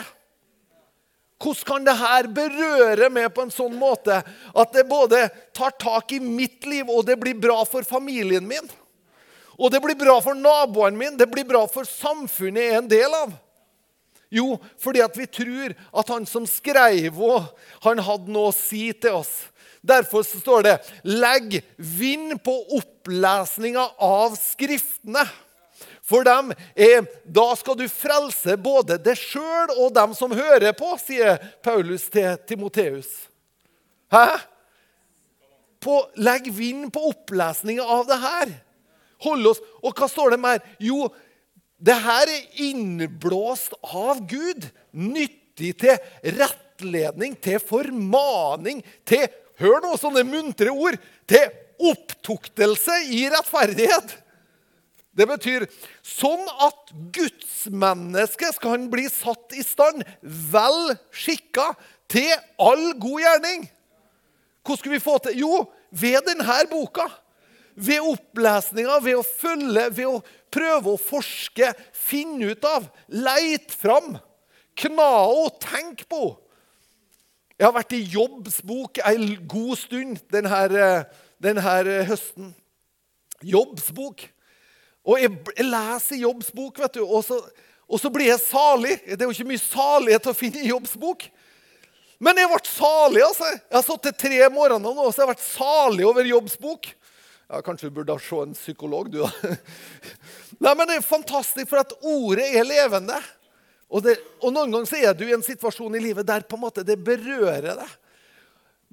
Hvordan 1.44 1.68
kan 1.68 1.88
dette 1.88 2.32
berøre 2.32 3.10
meg 3.12 3.28
på 3.36 3.44
en 3.44 3.52
sånn 3.52 3.76
måte 3.76 4.22
at 4.24 4.76
det 4.76 4.86
både 4.88 5.26
tar 5.56 5.76
tak 5.76 6.14
i 6.16 6.22
mitt 6.24 6.64
liv, 6.70 6.88
og 6.88 7.04
det 7.08 7.18
blir 7.20 7.36
bra 7.36 7.60
for 7.68 7.84
familien 7.84 8.48
min? 8.48 8.70
Og 9.60 9.70
det 9.74 9.82
blir 9.84 9.98
bra 10.00 10.18
for 10.24 10.38
naboen 10.38 10.96
min, 10.98 11.18
det 11.20 11.28
blir 11.30 11.46
bra 11.46 11.66
for 11.70 11.86
samfunnet 11.88 12.64
jeg 12.64 12.72
er 12.72 12.80
en 12.80 12.92
del 12.92 13.18
av? 13.18 13.34
Jo, 14.34 14.56
fordi 14.82 15.04
at 15.04 15.18
vi 15.20 15.28
tror 15.30 15.76
at 15.94 16.10
han 16.10 16.26
som 16.26 16.48
skrev 16.50 17.12
henne, 17.14 17.42
han 17.84 18.00
hadde 18.02 18.34
noe 18.34 18.50
å 18.50 18.56
si 18.56 18.88
til 18.96 19.20
oss. 19.20 19.34
Derfor 19.84 20.24
står 20.24 20.64
det 20.64 20.78
'legg 21.04 21.60
vind 21.78 22.40
på 22.42 22.56
opplesninga 22.80 23.84
av 24.00 24.38
Skriftene'. 24.40 25.28
For 26.04 26.26
dem 26.28 26.52
er, 26.76 27.06
da 27.24 27.46
skal 27.56 27.78
du 27.80 27.86
frelse 27.88 28.58
både 28.60 28.98
deg 29.00 29.16
sjøl 29.16 29.72
og 29.78 29.94
dem 29.96 30.16
som 30.18 30.36
hører 30.36 30.76
på, 30.76 30.90
sier 31.00 31.40
Paulus 31.64 32.10
til 32.12 32.36
Timoteus. 32.50 33.08
Hæ? 34.12 34.28
På, 35.84 36.02
legg 36.20 36.50
vind 36.56 36.90
på 36.96 37.08
opplesninga 37.12 37.86
av 37.88 38.08
det 38.08 38.20
her. 38.20 38.52
Hold 39.24 39.48
oss, 39.54 39.62
Og 39.84 39.96
hva 39.96 40.10
står 40.12 40.36
det 40.36 40.42
mer? 40.44 40.60
Jo, 40.84 41.08
det 41.80 41.96
her 42.04 42.32
er 42.32 42.60
innblåst 42.68 43.76
av 43.84 44.20
Gud. 44.28 44.68
Nyttig 44.92 45.74
til 45.80 46.36
rettledning, 46.40 47.36
til 47.40 47.64
formaning, 47.64 48.84
til 49.08 49.28
Hør 49.62 49.84
nå 49.84 49.94
sånne 50.02 50.24
muntre 50.26 50.72
ord. 50.74 50.98
Til 51.30 51.52
opptuktelse 51.92 52.96
i 53.14 53.26
rettferdighet. 53.32 54.16
Det 55.14 55.28
betyr 55.30 55.68
sånn 56.02 56.44
at 56.66 56.94
gudsmennesket 57.14 58.58
skal 58.58 58.78
han 58.78 58.88
bli 58.94 59.06
satt 59.12 59.54
i 59.54 59.66
stand, 59.66 60.02
vel 60.24 60.96
skikka, 61.14 61.74
til 62.10 62.34
all 62.62 62.92
god 63.02 63.22
gjerning. 63.24 63.68
Hvordan 64.64 64.80
skulle 64.80 64.98
vi 64.98 65.04
få 65.04 65.18
til 65.24 65.40
Jo, 65.44 65.54
ved 65.94 66.26
denne 66.28 66.58
boka. 66.72 67.08
Ved 67.76 68.06
opplesninga, 68.06 69.00
ved 69.02 69.18
å 69.18 69.26
følge, 69.26 69.88
ved 69.98 70.06
å 70.06 70.20
prøve 70.54 70.94
å 70.94 71.02
forske, 71.02 71.72
finne 71.94 72.54
ut 72.54 72.66
av, 72.70 72.86
leite 73.10 73.74
fram. 73.74 74.14
Kna 74.78 75.10
og 75.30 75.58
tenk 75.62 76.06
på. 76.10 76.36
Jeg 77.58 77.66
har 77.66 77.74
vært 77.74 77.96
i 77.98 78.04
Jobbs 78.14 78.62
bok 78.66 79.00
en 79.06 79.26
god 79.50 79.76
stund 79.78 80.22
denne, 80.34 80.94
denne 81.42 81.74
høsten. 82.10 82.54
Jobbs 83.42 83.90
bok. 83.94 84.26
Og 85.04 85.20
jeg, 85.20 85.36
jeg 85.58 85.68
leser 85.68 86.22
Jobbs 86.22 86.52
bok, 86.56 86.80
vet 86.80 86.96
du, 86.96 87.04
og 87.04 87.24
så, 87.28 87.40
og 87.88 88.00
så, 88.00 88.12
blir 88.14 88.30
jeg 88.32 88.42
salig. 88.46 88.96
Det 89.04 89.20
er 89.20 89.28
jo 89.28 89.36
ikke 89.36 89.52
mye 89.52 89.62
salighet 89.62 90.30
å 90.32 90.36
finne 90.38 90.64
i 90.64 90.72
Jobbs 90.72 90.96
bok. 91.00 91.26
Men 92.24 92.40
jeg 92.40 92.52
ble 92.52 92.60
salig. 92.70 93.24
altså. 93.26 93.50
Jeg 93.52 93.76
har 93.76 93.86
sittet 93.86 94.20
tre 94.22 94.42
morgener 94.54 94.96
nå, 94.96 95.08
så 95.12 95.22
jeg 95.22 95.26
har 95.26 95.34
vært 95.34 95.46
salig 95.46 96.08
over 96.08 96.30
Jobbs 96.30 96.56
bok. 96.62 96.88
Ja, 97.52 97.60
Kanskje 97.66 97.90
du 97.90 97.98
burde 98.00 98.16
se 98.24 98.40
en 98.40 98.56
psykolog, 98.56 99.12
du, 99.12 99.20
da. 99.26 99.30
Nei, 100.64 100.72
men 100.72 100.88
Det 100.88 101.00
er 101.02 101.06
fantastisk, 101.06 101.68
for 101.74 101.84
at 101.84 101.92
ordet 102.00 102.48
er 102.56 102.68
levende. 102.68 103.20
Og, 103.94 104.02
det, 104.06 104.16
og 104.40 104.56
Noen 104.56 104.72
ganger 104.72 104.90
så 104.90 105.02
er 105.04 105.18
du 105.18 105.28
i 105.28 105.36
en 105.36 105.44
situasjon 105.46 106.00
i 106.00 106.02
livet 106.02 106.26
der 106.26 106.48
på 106.48 106.58
en 106.58 106.64
måte 106.64 106.86
det 106.88 106.96
berører 107.04 107.76
deg. 107.76 107.92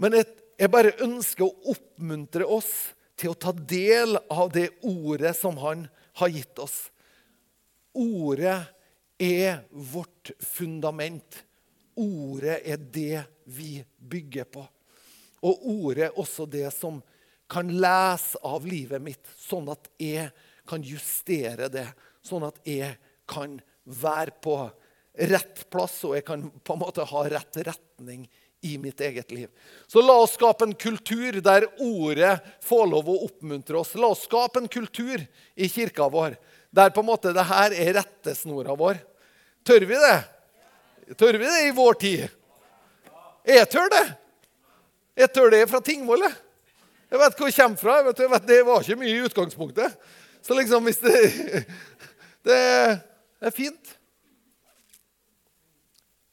Men 0.00 0.18
jeg, 0.18 0.26
jeg 0.60 0.72
bare 0.72 0.96
ønsker 1.06 1.46
å 1.46 1.72
oppmuntre 1.72 2.44
oss 2.44 2.90
til 3.20 3.32
å 3.32 3.38
ta 3.38 3.52
del 3.54 4.18
av 4.32 4.50
det 4.52 4.70
ordet 4.84 5.32
som 5.38 5.56
han 5.62 5.86
har 6.18 6.32
gitt 6.32 6.58
oss. 6.58 6.90
Ordet 7.94 8.58
er 9.20 9.62
vårt 9.70 10.32
fundament. 10.40 11.42
Ordet 12.00 12.60
er 12.64 12.76
det 12.80 13.22
vi 13.44 13.80
bygger 13.98 14.48
på. 14.48 14.64
Og 15.46 15.66
ordet 15.72 16.08
er 16.08 16.20
også 16.20 16.46
det 16.50 16.68
som 16.74 17.00
kan 17.50 17.70
lese 17.82 18.38
av 18.46 18.66
livet 18.68 19.02
mitt, 19.02 19.26
sånn 19.40 19.68
at 19.72 19.88
jeg 19.98 20.28
kan 20.68 20.84
justere 20.86 21.70
det. 21.72 21.88
Sånn 22.22 22.44
at 22.46 22.60
jeg 22.68 22.94
kan 23.30 23.56
være 23.84 24.36
på 24.44 24.56
rett 25.30 25.64
plass, 25.72 25.96
og 26.06 26.14
jeg 26.18 26.26
kan 26.28 26.46
på 26.50 26.76
en 26.76 26.82
måte 26.84 27.06
ha 27.10 27.24
rett 27.32 27.58
retning 27.66 28.28
i 28.60 28.78
mitt 28.78 29.00
eget 29.00 29.30
liv. 29.30 29.48
Så 29.86 30.02
la 30.02 30.18
oss 30.20 30.34
skape 30.36 30.64
en 30.64 30.74
kultur 30.74 31.40
der 31.40 31.66
ordet 31.80 32.36
får 32.64 32.86
lov 32.90 33.08
å 33.08 33.18
oppmuntre 33.26 33.80
oss. 33.80 33.94
La 33.96 34.12
oss 34.12 34.26
skape 34.28 34.60
en 34.60 34.68
kultur 34.68 35.22
i 35.54 35.68
kirka 35.68 36.08
vår 36.12 36.36
der 36.70 36.92
på 36.94 37.02
en 37.02 37.08
måte 37.08 37.32
det 37.34 37.46
her 37.48 37.74
er 37.74 37.94
rettesnora 37.98 38.76
vår. 38.78 39.00
Tør 39.66 39.86
vi 39.88 39.98
det? 39.98 40.18
Tør 41.18 41.38
vi 41.40 41.48
det 41.48 41.64
i 41.66 41.74
vår 41.74 41.98
tid? 42.00 42.28
Jeg 43.48 43.66
tør 43.72 43.90
det. 43.90 44.04
Jeg 45.18 45.32
tør 45.34 45.50
det 45.52 45.64
fra 45.70 45.80
Tingvoll. 45.84 46.22
Jeg 47.10 47.18
vet 47.18 47.38
hvor 47.38 47.50
jeg 47.50 47.58
kommer 47.58 47.80
fra. 47.80 47.96
Jeg 47.98 48.06
vet, 48.06 48.22
jeg 48.22 48.32
vet, 48.34 48.48
det 48.48 48.60
var 48.68 48.84
ikke 48.84 49.00
mye 49.00 49.14
i 49.16 49.24
utgangspunktet. 49.26 49.96
Så 50.40 50.56
liksom 50.56 50.86
hvis 50.86 51.02
det 51.02 51.64
Det 52.46 52.56
er 52.56 53.52
fint. 53.52 53.96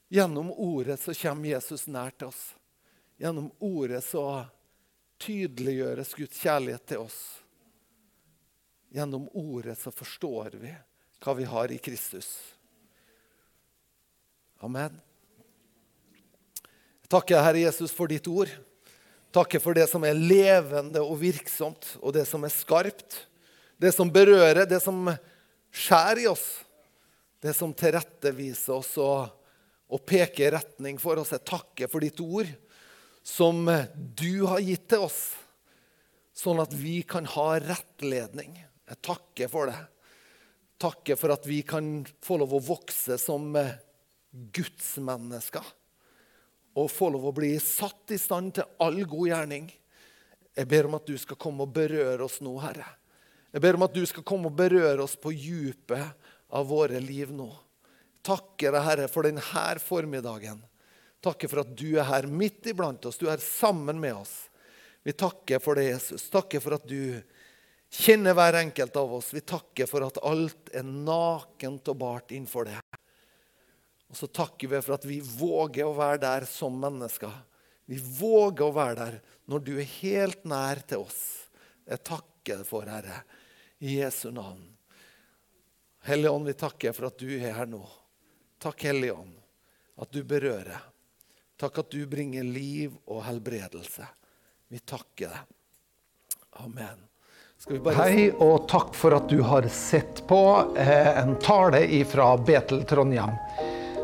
Gjennom 0.07 0.51
ordet 0.51 0.99
så 0.99 1.13
kommer 1.13 1.49
Jesus 1.49 1.87
nær 1.87 2.13
til 2.15 2.29
oss. 2.29 2.43
Gjennom 3.19 3.49
ordet 3.59 4.03
så 4.05 4.45
tydeliggjøres 5.19 6.13
Guds 6.15 6.37
kjærlighet 6.39 6.85
til 6.87 7.03
oss. 7.03 7.17
Gjennom 8.93 9.27
ordet 9.35 9.75
så 9.79 9.91
forstår 9.91 10.55
vi 10.61 10.71
hva 11.23 11.33
vi 11.35 11.47
har 11.49 11.73
i 11.73 11.79
Kristus. 11.81 12.29
Amen. 14.63 14.95
Jeg 17.03 17.11
takker 17.11 17.43
Herre 17.43 17.65
Jesus 17.65 17.91
for 17.95 18.09
ditt 18.11 18.27
ord. 18.31 18.51
Takker 19.35 19.61
for 19.61 19.75
det 19.75 19.85
som 19.91 20.05
er 20.07 20.17
levende 20.17 21.03
og 21.03 21.19
virksomt, 21.19 21.97
og 21.99 22.15
det 22.15 22.23
som 22.29 22.45
er 22.47 22.53
skarpt. 22.53 23.25
Det 23.77 23.91
som 23.93 24.09
berører, 24.09 24.65
det 24.65 24.79
som 24.81 25.11
skjærer 25.69 26.23
i 26.23 26.29
oss. 26.31 26.45
Det 27.43 27.53
som 27.53 27.73
tilretteviser 27.75 28.73
oss 28.79 28.95
og, 28.97 29.27
og 29.87 30.03
peker 30.07 30.53
retning 30.57 30.99
for 30.99 31.19
oss. 31.21 31.33
Jeg 31.35 31.47
takker 31.47 31.91
for 31.91 32.03
ditt 32.03 32.19
ord, 32.23 32.49
som 33.23 33.63
du 33.95 34.45
har 34.47 34.63
gitt 34.63 34.87
til 34.91 35.07
oss, 35.07 35.21
sånn 36.37 36.61
at 36.63 36.73
vi 36.75 37.01
kan 37.07 37.27
ha 37.33 37.49
rettledning. 37.63 38.55
Jeg 38.87 39.01
takker 39.03 39.51
for 39.51 39.71
det. 39.71 39.79
Takker 40.77 41.17
for 41.17 41.33
at 41.33 41.47
vi 41.49 41.63
kan 41.65 42.05
få 42.23 42.37
lov 42.39 42.53
å 42.55 42.63
vokse 42.63 43.17
som 43.19 43.49
gudsmennesker. 44.31 45.73
Og 46.77 46.91
få 46.93 47.09
lov 47.15 47.31
å 47.31 47.35
bli 47.35 47.55
satt 47.63 48.13
i 48.13 48.19
stand 48.21 48.53
til 48.59 48.69
all 48.83 49.01
god 49.09 49.31
gjerning. 49.31 49.71
Jeg 50.57 50.69
ber 50.69 50.87
om 50.89 50.97
at 50.99 51.09
du 51.09 51.17
skal 51.17 51.39
komme 51.41 51.65
og 51.65 51.73
berøre 51.73 52.27
oss 52.27 52.37
nå, 52.45 52.53
Herre. 52.61 52.85
Jeg 53.53 53.63
ber 53.63 53.77
om 53.77 53.85
at 53.87 53.95
du 53.95 54.03
skal 54.05 54.25
komme 54.27 54.51
og 54.51 54.57
berøre 54.59 55.01
oss 55.01 55.15
på 55.17 55.31
djupet 55.33 56.29
av 56.53 56.67
våre 56.69 56.99
liv 57.01 57.31
nå. 57.33 57.49
Takker 58.27 58.75
deg, 58.75 58.83
Herre, 58.83 59.07
for 59.11 59.27
denne 59.27 59.79
formiddagen. 59.79 60.59
Takker 61.23 61.49
for 61.49 61.63
at 61.63 61.71
du 61.79 61.95
er 61.97 62.07
her 62.09 62.27
midt 62.27 62.67
iblant 62.69 63.05
oss. 63.07 63.17
Du 63.17 63.27
er 63.31 63.41
sammen 63.41 63.99
med 63.99 64.19
oss. 64.19 64.49
Vi 65.07 65.15
takker 65.15 65.61
for 65.63 65.79
det, 65.79 65.87
Jesus. 65.93 66.27
Takker 66.29 66.59
for 66.59 66.75
at 66.75 66.87
du 66.87 67.21
kjenner 67.89 68.35
hver 68.35 68.59
enkelt 68.59 68.95
av 68.99 69.13
oss. 69.17 69.31
Vi 69.33 69.41
takker 69.41 69.87
for 69.89 70.03
at 70.05 70.19
alt 70.27 70.71
er 70.75 70.83
nakent 70.83 71.87
og 71.87 71.99
bart 72.01 72.33
innenfor 72.35 72.67
det. 72.67 72.81
Og 74.07 74.19
så 74.19 74.27
takker 74.27 74.71
vi 74.71 74.81
for 74.83 74.97
at 74.97 75.07
vi 75.07 75.19
våger 75.23 75.87
å 75.87 75.95
være 75.95 76.21
der 76.23 76.47
som 76.49 76.75
mennesker. 76.79 77.31
Vi 77.87 77.99
våger 78.19 78.67
å 78.67 78.75
være 78.75 78.97
der 78.99 79.19
når 79.47 79.63
du 79.63 79.73
er 79.79 79.93
helt 80.01 80.43
nær 80.47 80.83
til 80.87 81.05
oss. 81.07 81.21
Jeg 81.87 82.03
takker 82.07 82.65
for, 82.67 82.87
Herre, 82.87 83.21
i 83.79 84.01
Jesu 84.01 84.29
navn. 84.35 84.65
Hellige 86.07 86.31
Ånd, 86.35 86.47
vi 86.47 86.55
takker 86.55 86.95
for 86.95 87.09
at 87.09 87.19
du 87.19 87.31
er 87.35 87.55
her 87.55 87.67
nå. 87.71 87.81
Takk, 88.57 88.83
Hellige 88.83 89.13
Ånd, 89.13 89.35
at 90.01 90.11
du 90.11 90.23
berører. 90.23 90.79
Takk 91.57 91.77
at 91.83 91.91
du 91.91 92.05
bringer 92.09 92.45
liv 92.45 92.95
og 93.05 93.23
helbredelse. 93.25 94.05
Vi 94.67 94.79
takker 94.79 95.33
deg. 95.33 95.53
Amen. 96.63 97.03
Hei, 97.97 98.29
og 98.29 98.67
takk 98.69 98.93
for 98.93 99.15
at 99.17 99.29
du 99.29 99.39
har 99.41 99.65
sett 99.73 100.21
på 100.29 100.41
eh, 100.77 101.09
en 101.17 101.33
tale 101.41 101.81
fra 102.05 102.29
Betel 102.37 102.83
Trondheim. 102.85 103.33